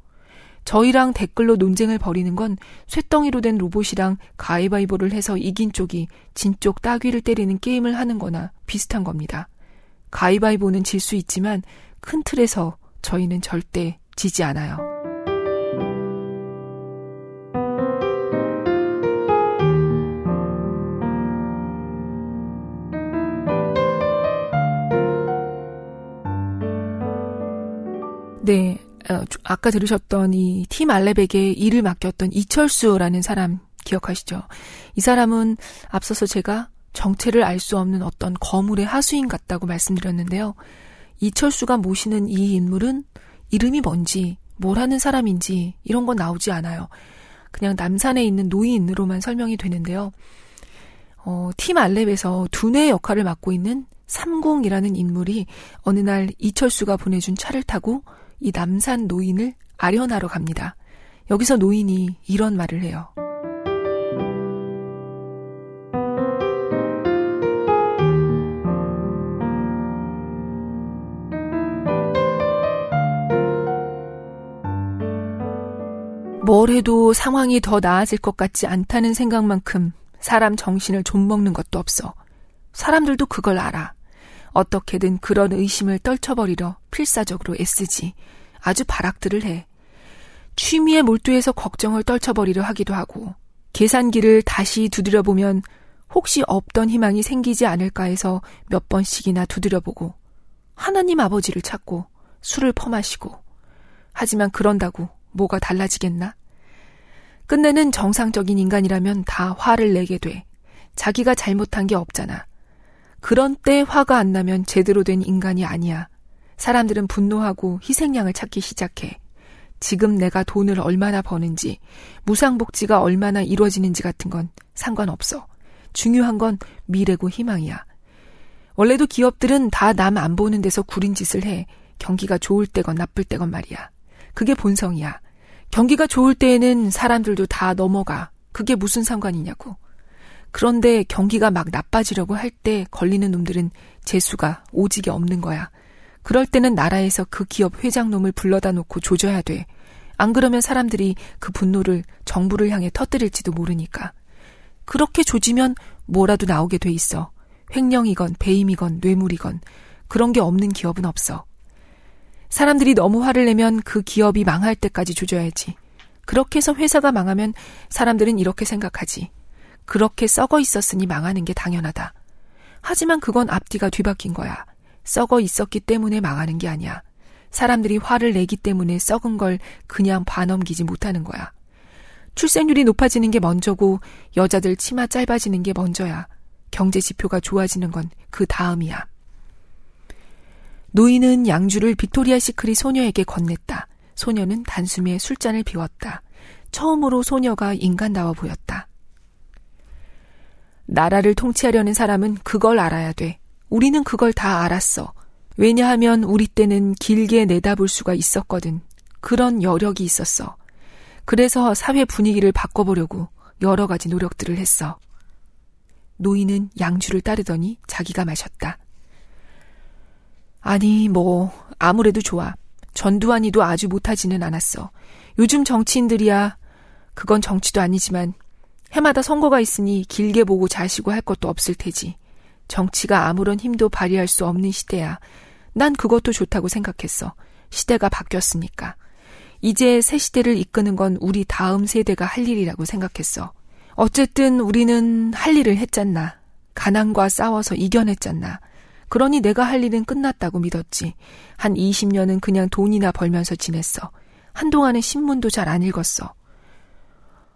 저희랑 0.65 1.13
댓글로 1.13 1.57
논쟁을 1.57 1.99
벌이는 1.99 2.37
건 2.37 2.57
쇳덩이로 2.87 3.43
된 3.43 3.59
로봇이랑 3.59 4.17
가위바위보를 4.39 5.13
해서 5.13 5.37
이긴 5.37 5.73
쪽이 5.73 6.09
진쪽 6.33 6.81
따귀를 6.81 7.21
때리는 7.21 7.59
게임을 7.59 7.99
하는 7.99 8.19
거나 8.19 8.51
비슷한 8.65 9.05
겁니다. 9.05 9.47
가위바위보는 10.11 10.85
질 10.85 11.01
수 11.01 11.15
있지만 11.17 11.63
큰 12.01 12.23
틀에서 12.25 12.77
저희는 13.03 13.41
절대 13.41 13.99
지지 14.17 14.43
않아요. 14.45 14.79
네. 28.43 28.79
어, 29.11 29.23
아까 29.45 29.71
들으셨던 29.71 30.35
이 30.35 30.67
팀 30.69 30.91
알레백의 30.91 31.53
일을 31.55 31.83
맡겼던 31.83 32.33
이철수라는 32.33 33.23
사람 33.23 33.59
기억하시죠? 33.85 34.43
이 34.97 35.01
사람은 35.01 35.57
앞서서 35.89 36.27
제가 36.27 36.69
정체를 36.99 37.45
알 37.45 37.61
수 37.61 37.79
없는 37.79 38.03
어떤 38.03 38.35
거물의 38.41 38.85
하수인 38.85 39.29
같다고 39.29 39.67
말씀드렸는데요. 39.67 40.55
이철수가 41.21 41.77
모시는 41.77 42.29
이 42.29 42.55
인물은 42.55 43.05
이름이 43.51 43.81
뭔지, 43.83 44.37
뭘 44.57 44.79
하는 44.79 44.99
사람인지 44.99 45.75
이런 45.85 46.07
건 46.07 46.17
나오지 46.17 46.51
않아요. 46.51 46.89
그냥 47.53 47.77
남산에 47.79 48.25
있는 48.25 48.49
노인으로만 48.49 49.21
설명이 49.21 49.57
되는데요. 49.57 50.11
어, 51.25 51.51
팀 51.57 51.79
알렙에서 51.79 52.49
두뇌 52.51 52.91
역할을 52.91 53.23
맡고 53.23 53.53
있는 53.53 53.87
삼공이라는 54.09 54.97
인물이 54.97 55.47
어느 55.83 56.01
날 56.01 56.31
이철수가 56.39 56.97
보내준 56.97 57.37
차를 57.37 57.63
타고 57.63 58.03
이 58.41 58.51
남산 58.53 59.07
노인을 59.07 59.55
아련하러 59.77 60.27
갑니다. 60.27 60.75
여기서 61.31 61.59
노인이 61.59 62.17
이런 62.27 62.57
말을 62.57 62.83
해요. 62.83 63.09
뭘 76.49 76.71
해도 76.71 77.13
상황이 77.13 77.61
더 77.61 77.79
나아질 77.79 78.17
것 78.17 78.39
같지 78.39 78.67
않다는 78.67 79.13
생각만큼 79.13 79.93
사람 80.19 80.57
정신을 80.57 81.05
좀 81.05 81.29
먹는 81.29 81.53
것도 81.53 81.79
없어. 81.79 82.15
사람들도 82.73 83.27
그걸 83.27 83.59
알아. 83.59 83.93
어떻게든 84.53 85.19
그런 85.19 85.53
의심을 85.53 85.99
떨쳐버리려 85.99 86.79
필사적으로 86.91 87.55
애쓰지. 87.61 88.15
아주 88.61 88.83
발악들을 88.89 89.45
해. 89.45 89.67
취미에 90.57 91.03
몰두해서 91.03 91.53
걱정을 91.53 92.03
떨쳐버리려 92.03 92.63
하기도 92.63 92.95
하고, 92.95 93.35
계산기를 93.75 94.41
다시 94.41 94.89
두드려보면 94.89 95.61
혹시 96.15 96.43
없던 96.47 96.89
희망이 96.89 97.23
생기지 97.23 97.67
않을까 97.67 98.05
해서 98.05 98.41
몇 98.69 98.89
번씩이나 98.89 99.45
두드려보고, 99.45 100.15
하나님 100.75 101.21
아버지를 101.21 101.61
찾고, 101.61 102.07
술을 102.41 102.73
퍼마시고, 102.73 103.37
하지만 104.15 104.51
그런다고 104.51 105.11
뭐가 105.33 105.59
달라지겠나? 105.59 106.35
끝내는 107.47 107.93
정상적인 107.93 108.59
인간이라면 108.59 109.25
다 109.27 109.55
화를 109.59 109.95
내게 109.95 110.19
돼. 110.19 110.45
자기가 110.97 111.35
잘못한 111.35 111.87
게 111.87 111.95
없잖아. 111.95 112.47
그런 113.21 113.57
때 113.57 113.85
화가 113.87 114.17
안 114.19 114.33
나면 114.33 114.67
제대로 114.67 115.03
된 115.03 115.23
인간이 115.23 115.65
아니야. 115.65 116.09
사람들은 116.57 117.07
분노하고 117.07 117.81
희생양을 117.83 118.33
찾기 118.33 118.61
시작해. 118.61 119.19
지금 119.81 120.17
내가 120.17 120.43
돈을 120.43 120.81
얼마나 120.81 121.23
버는지, 121.23 121.79
무상복지가 122.25 123.01
얼마나 123.01 123.43
이루어지는지 123.43 124.03
같은 124.03 124.29
건 124.31 124.51
상관없어. 124.75 125.47
중요한 125.93 126.37
건 126.37 126.59
미래고 126.87 127.31
희망이야. 127.31 127.85
원래도 128.75 129.07
기업들은 129.07 129.71
다 129.71 129.93
남 129.93 130.17
안 130.19 130.37
보는 130.37 130.61
데서 130.63 130.83
구린 130.83 131.15
짓을 131.15 131.45
해. 131.45 131.67
경기가 131.99 132.39
좋을 132.39 132.67
때건 132.67 132.97
나쁠 132.97 133.25
때건 133.25 133.51
말이야. 133.51 133.91
그게 134.39 134.55
본성이야. 134.55 135.19
경기가 135.73 136.07
좋을 136.07 136.33
때에는 136.33 136.93
사람들도 136.93 137.47
다 137.47 137.75
넘어가. 137.75 138.31
그게 138.53 138.77
무슨 138.77 139.03
상관이냐고. 139.03 139.75
그런데 140.53 141.03
경기가 141.03 141.51
막 141.51 141.67
나빠지려고 141.73 142.37
할 142.37 142.53
때 142.63 142.87
걸리는 142.93 143.29
놈들은 143.33 143.73
재수가 144.05 144.63
오직에 144.71 145.11
없는 145.11 145.41
거야. 145.41 145.71
그럴 146.23 146.47
때는 146.47 146.77
나라에서 146.77 147.27
그 147.29 147.47
기업 147.47 147.83
회장놈을 147.83 148.31
불러다 148.31 148.71
놓고 148.71 149.01
조져야 149.01 149.43
돼. 149.43 149.67
안 150.17 150.33
그러면 150.33 150.61
사람들이 150.61 151.17
그 151.41 151.51
분노를 151.51 152.05
정부를 152.25 152.71
향해 152.71 152.93
터뜨릴지도 152.95 153.51
모르니까. 153.51 154.13
그렇게 154.85 155.25
조지면 155.25 155.75
뭐라도 156.07 156.47
나오게 156.47 156.79
돼 156.79 156.93
있어. 156.93 157.33
횡령이건 157.75 158.37
배임이건 158.39 159.01
뇌물이건 159.03 159.63
그런 160.07 160.33
게 160.33 160.39
없는 160.39 160.69
기업은 160.69 161.07
없어. 161.07 161.48
사람들이 162.49 162.95
너무 162.95 163.25
화를 163.25 163.45
내면 163.45 163.81
그 163.83 164.03
기업이 164.03 164.45
망할 164.45 164.75
때까지 164.75 165.15
조져야지. 165.15 165.75
그렇게 166.25 166.59
해서 166.59 166.75
회사가 166.75 167.13
망하면 167.13 167.55
사람들은 167.91 168.39
이렇게 168.39 168.65
생각하지. 168.65 169.31
그렇게 169.85 170.27
썩어 170.27 170.61
있었으니 170.61 171.07
망하는 171.07 171.45
게 171.45 171.55
당연하다. 171.55 172.13
하지만 172.81 173.21
그건 173.21 173.49
앞뒤가 173.51 173.91
뒤바뀐 173.91 174.35
거야. 174.35 174.65
썩어 175.05 175.41
있었기 175.41 175.81
때문에 175.81 176.21
망하는 176.21 176.59
게 176.59 176.69
아니야. 176.69 177.03
사람들이 177.51 177.97
화를 177.97 178.35
내기 178.35 178.57
때문에 178.57 178.99
썩은 178.99 179.39
걸 179.39 179.59
그냥 179.87 180.25
봐넘기지 180.25 180.85
못하는 180.85 181.25
거야. 181.25 181.53
출생률이 182.35 182.85
높아지는 182.85 183.31
게 183.31 183.41
먼저고 183.41 184.01
여자들 184.37 184.77
치마 184.77 185.07
짧아지는 185.07 185.63
게 185.63 185.73
먼저야. 185.75 186.29
경제 186.71 187.01
지표가 187.01 187.41
좋아지는 187.41 187.91
건 187.91 188.11
그 188.31 188.47
다음이야. 188.47 189.07
노인은 190.93 191.47
양주를 191.47 191.95
빅토리아 191.95 192.39
시크릿 192.39 192.77
소녀에게 192.77 193.25
건넸다. 193.25 193.87
소녀는 194.15 194.65
단숨에 194.65 195.19
술잔을 195.19 195.63
비웠다. 195.63 196.23
처음으로 196.73 197.23
소녀가 197.23 197.75
인간다워 197.75 198.33
보였다. 198.33 198.89
나라를 200.87 201.35
통치하려는 201.35 201.93
사람은 201.93 202.37
그걸 202.43 202.79
알아야 202.79 203.13
돼. 203.13 203.39
우리는 203.69 204.03
그걸 204.03 204.33
다 204.33 204.63
알았어. 204.63 205.13
왜냐하면 205.57 206.25
우리 206.25 206.47
때는 206.47 206.95
길게 206.95 207.45
내다볼 207.45 207.89
수가 207.89 208.15
있었거든. 208.15 208.81
그런 209.21 209.63
여력이 209.63 210.03
있었어. 210.03 210.57
그래서 211.25 211.75
사회 211.75 212.05
분위기를 212.05 212.53
바꿔보려고 212.53 213.29
여러 213.61 213.87
가지 213.87 214.09
노력들을 214.09 214.57
했어. 214.57 214.99
노인은 216.17 216.71
양주를 216.81 217.21
따르더니 217.21 217.79
자기가 217.87 218.25
마셨다. 218.25 218.79
아니, 220.61 221.09
뭐, 221.09 221.53
아무래도 221.79 222.21
좋아. 222.21 222.55
전두환이도 222.95 223.63
아주 223.63 223.89
못하지는 223.89 224.43
않았어. 224.43 224.91
요즘 225.39 225.65
정치인들이야, 225.65 226.57
그건 227.15 227.41
정치도 227.41 227.81
아니지만, 227.81 228.35
해마다 228.93 229.23
선거가 229.23 229.61
있으니 229.61 230.05
길게 230.09 230.45
보고 230.45 230.67
자시고 230.67 231.13
할 231.13 231.21
것도 231.21 231.49
없을 231.49 231.75
테지. 231.75 232.17
정치가 232.67 233.27
아무런 233.27 233.59
힘도 233.61 233.89
발휘할 233.89 234.29
수 234.29 234.47
없는 234.47 234.71
시대야. 234.71 235.19
난 235.75 235.93
그것도 235.95 236.33
좋다고 236.33 236.69
생각했어. 236.69 237.35
시대가 237.71 238.09
바뀌었으니까. 238.09 238.97
이제 239.61 240.01
새 240.01 240.19
시대를 240.19 240.57
이끄는 240.57 240.97
건 240.97 241.17
우리 241.21 241.45
다음 241.47 241.87
세대가 241.87 242.25
할 242.25 242.49
일이라고 242.49 242.85
생각했어. 242.85 243.53
어쨌든 243.95 244.61
우리는 244.61 245.33
할 245.35 245.57
일을 245.57 245.77
했잖나. 245.77 246.37
가난과 246.75 247.29
싸워서 247.29 247.75
이겨냈잖나. 247.75 248.61
그러니 249.09 249.41
내가 249.41 249.65
할 249.65 249.83
일은 249.85 250.05
끝났다고 250.05 250.59
믿었지. 250.59 251.15
한 251.57 251.75
20년은 251.75 252.41
그냥 252.41 252.69
돈이나 252.69 253.13
벌면서 253.13 253.55
지냈어. 253.57 254.11
한동안은 254.53 255.01
신문도 255.01 255.51
잘 255.51 255.69
안 255.69 255.83
읽었어. 255.83 256.35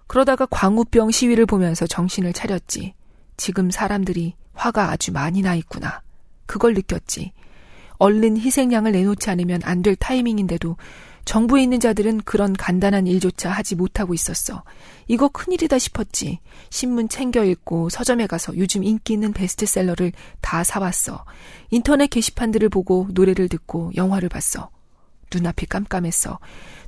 그러다가 0.06 0.46
광우병 0.46 1.10
시위를 1.10 1.46
보면서 1.46 1.86
정신을 1.86 2.32
차렸지. 2.32 2.94
지금 3.36 3.70
사람들이 3.70 4.34
화가 4.54 4.90
아주 4.90 5.12
많이 5.12 5.42
나 5.42 5.54
있구나. 5.54 6.02
그걸 6.46 6.74
느꼈지. 6.74 7.32
얼른 7.98 8.36
희생양을 8.36 8.92
내놓지 8.92 9.30
않으면 9.30 9.60
안 9.64 9.82
될 9.82 9.96
타이밍인데도 9.96 10.76
정부에 11.24 11.62
있는 11.62 11.80
자들은 11.80 12.22
그런 12.22 12.52
간단한 12.52 13.06
일조차 13.06 13.50
하지 13.50 13.76
못하고 13.76 14.14
있었어. 14.14 14.64
이거 15.06 15.28
큰일이다 15.28 15.78
싶었지. 15.78 16.40
신문 16.70 17.08
챙겨 17.08 17.44
읽고 17.44 17.88
서점에 17.90 18.26
가서 18.26 18.56
요즘 18.56 18.82
인기 18.84 19.12
있는 19.12 19.32
베스트셀러를 19.32 20.12
다 20.40 20.64
사왔어. 20.64 21.24
인터넷 21.70 22.08
게시판들을 22.08 22.68
보고 22.68 23.08
노래를 23.12 23.48
듣고 23.48 23.92
영화를 23.94 24.28
봤어. 24.28 24.70
눈앞이 25.32 25.66
깜깜했어. 25.66 26.38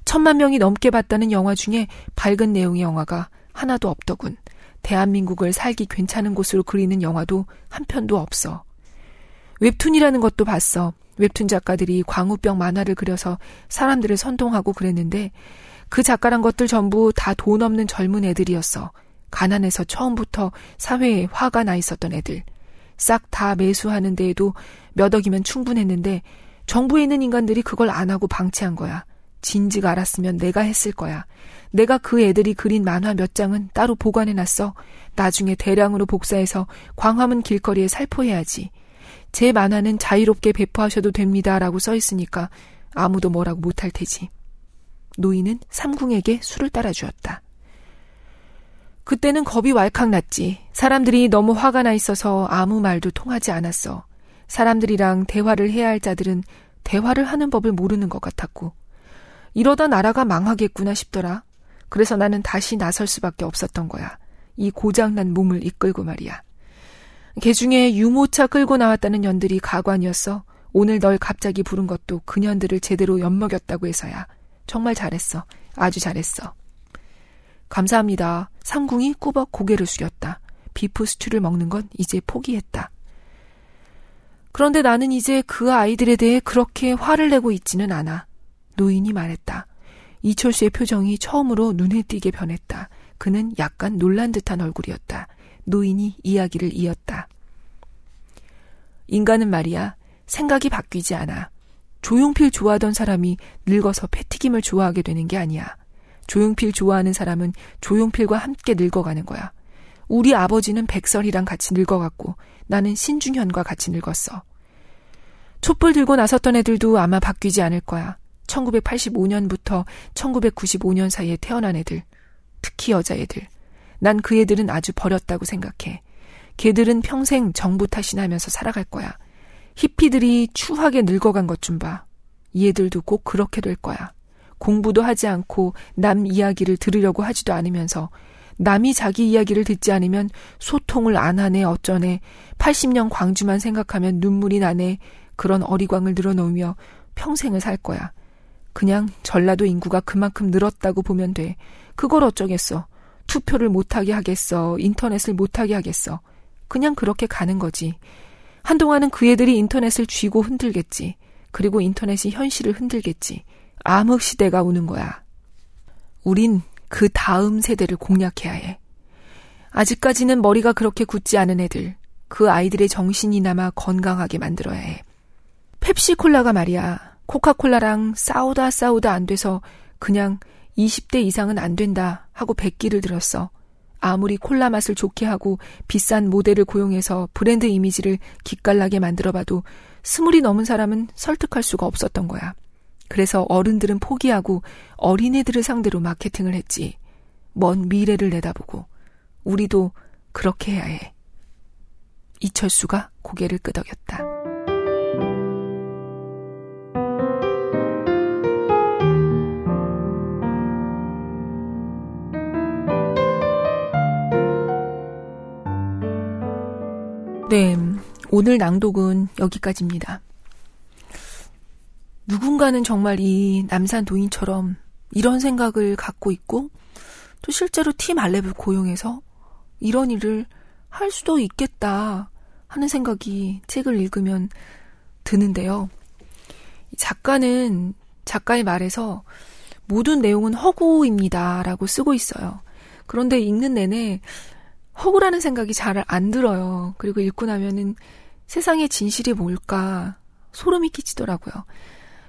천만 0.04 0.36
명이 0.36 0.58
넘게 0.58 0.90
봤다는 0.90 1.32
영화 1.32 1.54
중에 1.54 1.86
밝은 2.16 2.52
내용의 2.52 2.82
영화가 2.82 3.30
하나도 3.52 3.88
없더군. 3.88 4.36
대한민국을 4.82 5.52
살기 5.52 5.86
괜찮은 5.86 6.34
곳으로 6.34 6.62
그리는 6.62 7.00
영화도 7.02 7.46
한 7.68 7.84
편도 7.86 8.18
없어. 8.18 8.64
웹툰이라는 9.60 10.20
것도 10.20 10.44
봤어. 10.44 10.92
웹툰 11.18 11.48
작가들이 11.48 12.02
광우병 12.06 12.58
만화를 12.58 12.94
그려서 12.94 13.38
사람들을 13.68 14.16
선동하고 14.16 14.72
그랬는데 14.72 15.30
그 15.88 16.02
작가란 16.02 16.42
것들 16.42 16.66
전부 16.66 17.12
다 17.14 17.34
돈 17.34 17.62
없는 17.62 17.86
젊은 17.86 18.24
애들이었어. 18.24 18.90
가난해서 19.30 19.84
처음부터 19.84 20.52
사회에 20.78 21.28
화가 21.30 21.64
나 21.64 21.76
있었던 21.76 22.12
애들. 22.12 22.42
싹 22.96 23.22
다 23.30 23.54
매수하는 23.56 24.14
데에도 24.16 24.54
몇 24.92 25.12
억이면 25.12 25.42
충분했는데 25.44 26.22
정부에 26.66 27.02
있는 27.02 27.22
인간들이 27.22 27.62
그걸 27.62 27.90
안 27.90 28.10
하고 28.10 28.26
방치한 28.26 28.76
거야. 28.76 29.04
진즉 29.42 29.84
알았으면 29.84 30.38
내가 30.38 30.62
했을 30.62 30.92
거야. 30.92 31.26
내가 31.70 31.98
그 31.98 32.22
애들이 32.22 32.54
그린 32.54 32.84
만화 32.84 33.12
몇 33.14 33.34
장은 33.34 33.70
따로 33.74 33.94
보관해 33.94 34.32
놨어. 34.32 34.74
나중에 35.16 35.54
대량으로 35.56 36.06
복사해서 36.06 36.66
광화문 36.96 37.42
길거리에 37.42 37.88
살포해야지. 37.88 38.70
제 39.34 39.50
만화는 39.50 39.98
자유롭게 39.98 40.52
배포하셔도 40.52 41.10
됩니다. 41.10 41.58
라고 41.58 41.80
써 41.80 41.96
있으니까 41.96 42.50
아무도 42.94 43.30
뭐라고 43.30 43.60
못할 43.60 43.90
테지. 43.90 44.30
노인은 45.18 45.58
삼궁에게 45.70 46.38
술을 46.40 46.70
따라주었다. 46.70 47.42
그때는 49.02 49.42
겁이 49.42 49.72
왈칵 49.72 50.10
났지. 50.10 50.60
사람들이 50.72 51.28
너무 51.28 51.50
화가 51.50 51.82
나 51.82 51.92
있어서 51.92 52.46
아무 52.48 52.80
말도 52.80 53.10
통하지 53.10 53.50
않았어. 53.50 54.04
사람들이랑 54.46 55.24
대화를 55.24 55.68
해야 55.72 55.88
할 55.88 55.98
자들은 55.98 56.44
대화를 56.84 57.24
하는 57.24 57.50
법을 57.50 57.72
모르는 57.72 58.08
것 58.08 58.20
같았고. 58.20 58.72
이러다 59.52 59.88
나라가 59.88 60.24
망하겠구나 60.24 60.94
싶더라. 60.94 61.42
그래서 61.88 62.16
나는 62.16 62.40
다시 62.40 62.76
나설 62.76 63.08
수밖에 63.08 63.44
없었던 63.44 63.88
거야. 63.88 64.16
이 64.56 64.70
고장난 64.70 65.34
몸을 65.34 65.66
이끌고 65.66 66.04
말이야. 66.04 66.43
개중에 67.40 67.94
유모차 67.94 68.46
끌고 68.46 68.76
나왔다는 68.76 69.22
년들이 69.22 69.58
가관이었어. 69.58 70.44
오늘 70.72 70.98
널 70.98 71.18
갑자기 71.18 71.62
부른 71.62 71.86
것도 71.86 72.22
그 72.24 72.40
년들을 72.40 72.80
제대로 72.80 73.20
엿먹였다고 73.20 73.86
해서야. 73.86 74.26
정말 74.66 74.94
잘했어. 74.94 75.44
아주 75.76 76.00
잘했어. 76.00 76.54
감사합니다. 77.68 78.50
상궁이 78.62 79.14
꾸벅 79.14 79.50
고개를 79.52 79.86
숙였다. 79.86 80.40
비프 80.74 81.06
스튜를 81.06 81.40
먹는 81.40 81.68
건 81.68 81.88
이제 81.98 82.20
포기했다. 82.26 82.90
그런데 84.52 84.82
나는 84.82 85.10
이제 85.10 85.42
그 85.46 85.72
아이들에 85.72 86.16
대해 86.16 86.40
그렇게 86.40 86.92
화를 86.92 87.30
내고 87.30 87.50
있지는 87.50 87.90
않아. 87.90 88.26
노인이 88.76 89.12
말했다. 89.12 89.66
이철수의 90.22 90.70
표정이 90.70 91.18
처음으로 91.18 91.72
눈에 91.72 92.02
띄게 92.02 92.30
변했다. 92.30 92.88
그는 93.18 93.52
약간 93.58 93.98
놀란 93.98 94.32
듯한 94.32 94.60
얼굴이었다. 94.60 95.28
노인이 95.64 96.16
이야기를 96.22 96.72
이었다. 96.74 97.28
인간은 99.06 99.50
말이야, 99.50 99.96
생각이 100.26 100.68
바뀌지 100.68 101.14
않아. 101.14 101.50
조용필 102.02 102.50
좋아하던 102.50 102.92
사람이 102.92 103.36
늙어서 103.66 104.06
패튀김을 104.06 104.62
좋아하게 104.62 105.02
되는 105.02 105.26
게 105.26 105.38
아니야. 105.38 105.76
조용필 106.26 106.72
좋아하는 106.72 107.12
사람은 107.12 107.52
조용필과 107.80 108.36
함께 108.36 108.74
늙어가는 108.74 109.24
거야. 109.24 109.52
우리 110.08 110.34
아버지는 110.34 110.86
백설이랑 110.86 111.44
같이 111.44 111.72
늙어갔고 111.74 112.36
나는 112.66 112.94
신중현과 112.94 113.62
같이 113.62 113.90
늙었어. 113.90 114.42
촛불 115.60 115.94
들고 115.94 116.16
나섰던 116.16 116.56
애들도 116.56 116.98
아마 116.98 117.20
바뀌지 117.20 117.62
않을 117.62 117.80
거야. 117.80 118.18
1985년부터 118.46 119.86
1995년 120.12 121.08
사이에 121.08 121.38
태어난 121.40 121.74
애들. 121.76 122.02
특히 122.60 122.92
여자애들. 122.92 123.46
난 123.98 124.18
그 124.20 124.38
애들은 124.38 124.70
아주 124.70 124.92
버렸다고 124.94 125.44
생각해. 125.44 126.02
걔들은 126.56 127.02
평생 127.02 127.52
정부 127.52 127.86
탓이나 127.86 128.22
하면서 128.22 128.50
살아갈 128.50 128.84
거야. 128.84 129.16
히피들이 129.76 130.48
추하게 130.54 131.02
늙어간 131.02 131.46
것 131.46 131.60
좀 131.60 131.78
봐. 131.78 132.04
이 132.52 132.68
애들도 132.68 133.02
꼭 133.02 133.24
그렇게 133.24 133.60
될 133.60 133.74
거야. 133.76 134.12
공부도 134.58 135.02
하지 135.02 135.26
않고 135.26 135.74
남 135.96 136.26
이야기를 136.26 136.76
들으려고 136.76 137.22
하지도 137.22 137.52
않으면서 137.52 138.10
남이 138.56 138.94
자기 138.94 139.28
이야기를 139.30 139.64
듣지 139.64 139.90
않으면 139.90 140.30
소통을 140.60 141.16
안 141.16 141.40
하네 141.40 141.64
어쩌네 141.64 142.20
80년 142.58 143.08
광주만 143.10 143.58
생각하면 143.58 144.20
눈물이 144.20 144.60
나네 144.60 144.98
그런 145.34 145.64
어리광을 145.64 146.14
늘어놓으며 146.14 146.76
평생을 147.16 147.60
살 147.60 147.76
거야. 147.76 148.12
그냥 148.72 149.08
전라도 149.24 149.64
인구가 149.66 150.00
그만큼 150.00 150.50
늘었다고 150.52 151.02
보면 151.02 151.34
돼. 151.34 151.56
그걸 151.96 152.22
어쩌겠어. 152.22 152.86
투표를 153.26 153.68
못하게 153.68 154.12
하겠어. 154.12 154.78
인터넷을 154.78 155.34
못하게 155.34 155.74
하겠어. 155.74 156.20
그냥 156.68 156.94
그렇게 156.94 157.26
가는 157.26 157.58
거지. 157.58 157.94
한동안은 158.62 159.10
그 159.10 159.26
애들이 159.26 159.56
인터넷을 159.58 160.06
쥐고 160.06 160.42
흔들겠지. 160.42 161.16
그리고 161.50 161.80
인터넷이 161.80 162.32
현실을 162.32 162.72
흔들겠지. 162.72 163.44
암흑 163.84 164.22
시대가 164.22 164.62
오는 164.62 164.86
거야. 164.86 165.22
우린 166.24 166.62
그 166.88 167.08
다음 167.12 167.60
세대를 167.60 167.96
공략해야 167.96 168.52
해. 168.52 168.78
아직까지는 169.70 170.40
머리가 170.40 170.72
그렇게 170.72 171.04
굳지 171.04 171.36
않은 171.38 171.60
애들, 171.60 171.96
그 172.28 172.50
아이들의 172.50 172.88
정신이나마 172.88 173.70
건강하게 173.70 174.38
만들어야 174.38 174.78
해. 174.78 175.02
펩시콜라가 175.80 176.52
말이야. 176.52 177.14
코카콜라랑 177.26 178.14
싸우다 178.16 178.70
싸우다 178.70 179.12
안 179.12 179.26
돼서 179.26 179.60
그냥 179.98 180.38
20대 180.76 181.22
이상은 181.22 181.58
안 181.58 181.76
된다 181.76 182.26
하고 182.32 182.54
백기를 182.54 183.00
들었어. 183.00 183.50
아무리 184.00 184.36
콜라 184.36 184.68
맛을 184.68 184.94
좋게 184.94 185.24
하고 185.24 185.58
비싼 185.88 186.28
모델을 186.28 186.64
고용해서 186.66 187.28
브랜드 187.32 187.66
이미지를 187.66 188.18
기깔나게 188.44 188.98
만들어봐도 188.98 189.62
스물이 190.02 190.42
넘은 190.42 190.64
사람은 190.64 191.08
설득할 191.14 191.62
수가 191.62 191.86
없었던 191.86 192.28
거야. 192.28 192.54
그래서 193.08 193.46
어른들은 193.48 194.00
포기하고 194.00 194.62
어린애들을 194.96 195.62
상대로 195.62 196.00
마케팅을 196.00 196.54
했지. 196.54 196.98
먼 197.54 197.88
미래를 197.88 198.30
내다보고 198.30 198.86
우리도 199.44 199.92
그렇게 200.32 200.72
해야 200.72 200.84
해. 200.84 201.14
이철수가 202.40 203.10
고개를 203.22 203.58
끄덕였다. 203.58 204.33
오늘 218.36 218.58
낭독은 218.58 219.28
여기까지입니다. 219.38 220.20
누군가는 222.26 222.82
정말 222.82 223.20
이 223.20 223.64
남산 223.68 224.04
도인처럼 224.04 224.74
이런 225.12 225.38
생각을 225.38 225.94
갖고 225.94 226.32
있고 226.32 226.68
또 227.42 227.52
실제로 227.52 227.92
팀 227.96 228.18
알렙을 228.18 228.54
고용해서 228.54 229.20
이런 229.78 230.10
일을 230.10 230.46
할 230.88 231.12
수도 231.12 231.38
있겠다 231.38 232.28
하는 232.66 232.88
생각이 232.88 233.62
책을 233.68 234.00
읽으면 234.00 234.48
드는데요. 235.22 235.88
작가는 236.96 237.94
작가의 238.24 238.64
말에서 238.64 239.22
모든 239.86 240.20
내용은 240.20 240.54
허구입니다 240.54 241.62
라고 241.62 241.86
쓰고 241.86 242.14
있어요. 242.14 242.62
그런데 243.06 243.38
읽는 243.38 243.74
내내 243.74 244.20
허구라는 244.98 245.38
생각이 245.38 245.72
잘 245.72 246.02
안 246.08 246.32
들어요. 246.32 246.96
그리고 246.98 247.20
읽고 247.20 247.46
나면은 247.46 247.94
세상의 248.46 248.88
진실이 248.88 249.34
뭘까 249.34 250.16
소름이 250.52 250.90
끼치더라고요. 250.90 251.64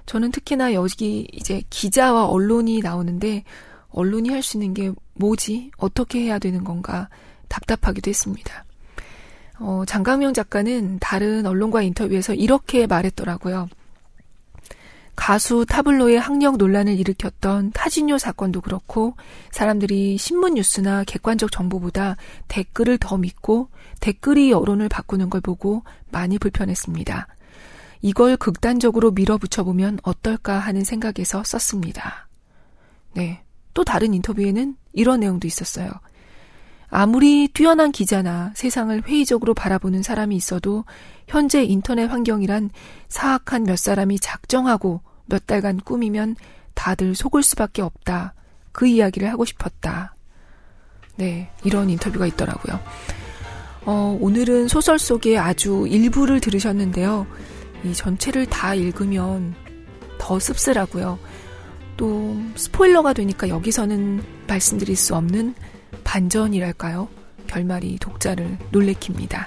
저는 0.06 0.30
특히나 0.32 0.72
여기 0.72 1.26
이제 1.32 1.62
기자와 1.70 2.26
언론이 2.26 2.80
나오는데 2.80 3.44
언론이 3.90 4.30
할 4.30 4.42
수 4.42 4.56
있는 4.56 4.74
게 4.74 4.92
뭐지? 5.14 5.70
어떻게 5.78 6.20
해야 6.20 6.38
되는 6.38 6.64
건가? 6.64 7.08
답답하기도 7.48 8.08
했습니다. 8.10 8.64
어, 9.58 9.84
장강명 9.86 10.34
작가는 10.34 10.98
다른 11.00 11.46
언론과 11.46 11.82
인터뷰에서 11.82 12.34
이렇게 12.34 12.86
말했더라고요. 12.86 13.68
가수 15.16 15.64
타블로의 15.66 16.20
학력 16.20 16.58
논란을 16.58 16.98
일으켰던 17.00 17.72
타진요 17.72 18.18
사건도 18.18 18.60
그렇고 18.60 19.16
사람들이 19.50 20.18
신문 20.18 20.54
뉴스나 20.54 21.04
객관적 21.04 21.50
정보보다 21.50 22.16
댓글을 22.48 22.98
더 22.98 23.16
믿고 23.16 23.70
댓글이 24.00 24.50
여론을 24.50 24.88
바꾸는 24.88 25.30
걸 25.30 25.40
보고 25.40 25.82
많이 26.10 26.38
불편했습니다. 26.38 27.26
이걸 28.02 28.36
극단적으로 28.36 29.10
밀어붙여보면 29.10 30.00
어떨까 30.02 30.58
하는 30.58 30.84
생각에서 30.84 31.42
썼습니다. 31.42 32.28
네. 33.14 33.42
또 33.74 33.84
다른 33.84 34.14
인터뷰에는 34.14 34.76
이런 34.92 35.20
내용도 35.20 35.46
있었어요. 35.46 35.90
아무리 36.88 37.48
뛰어난 37.48 37.92
기자나 37.92 38.52
세상을 38.54 39.02
회의적으로 39.06 39.54
바라보는 39.54 40.02
사람이 40.02 40.36
있어도 40.36 40.84
현재 41.26 41.64
인터넷 41.64 42.06
환경이란 42.06 42.70
사악한 43.08 43.64
몇 43.64 43.78
사람이 43.78 44.20
작정하고 44.20 45.00
몇 45.26 45.46
달간 45.46 45.78
꾸미면 45.78 46.36
다들 46.74 47.14
속을 47.14 47.42
수밖에 47.42 47.82
없다. 47.82 48.34
그 48.72 48.86
이야기를 48.86 49.30
하고 49.30 49.44
싶었다. 49.44 50.14
네, 51.16 51.50
이런 51.64 51.90
인터뷰가 51.90 52.26
있더라고요. 52.26 52.78
어, 53.86 54.18
오늘은 54.20 54.68
소설 54.68 54.98
속의 54.98 55.38
아주 55.38 55.86
일부를 55.88 56.40
들으셨는데요. 56.40 57.26
이 57.84 57.92
전체를 57.94 58.46
다 58.46 58.74
읽으면 58.74 59.54
더 60.18 60.38
씁쓸하고요. 60.38 61.18
또 61.96 62.36
스포일러가 62.56 63.12
되니까 63.12 63.48
여기서는 63.48 64.22
말씀드릴 64.46 64.96
수 64.96 65.14
없는 65.16 65.54
반전이랄까요? 66.04 67.08
결말이 67.46 67.98
독자를 67.98 68.58
놀래킵니다. 68.72 69.46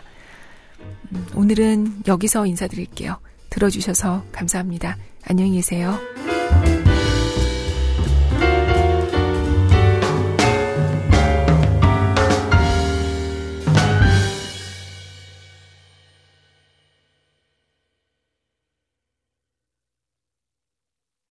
음, 1.11 1.27
오늘은 1.35 2.03
여기서 2.07 2.45
인사드릴게요. 2.45 3.17
들어주셔서 3.49 4.23
감사합니다. 4.31 4.97
안녕히 5.25 5.53
계세요. 5.53 5.97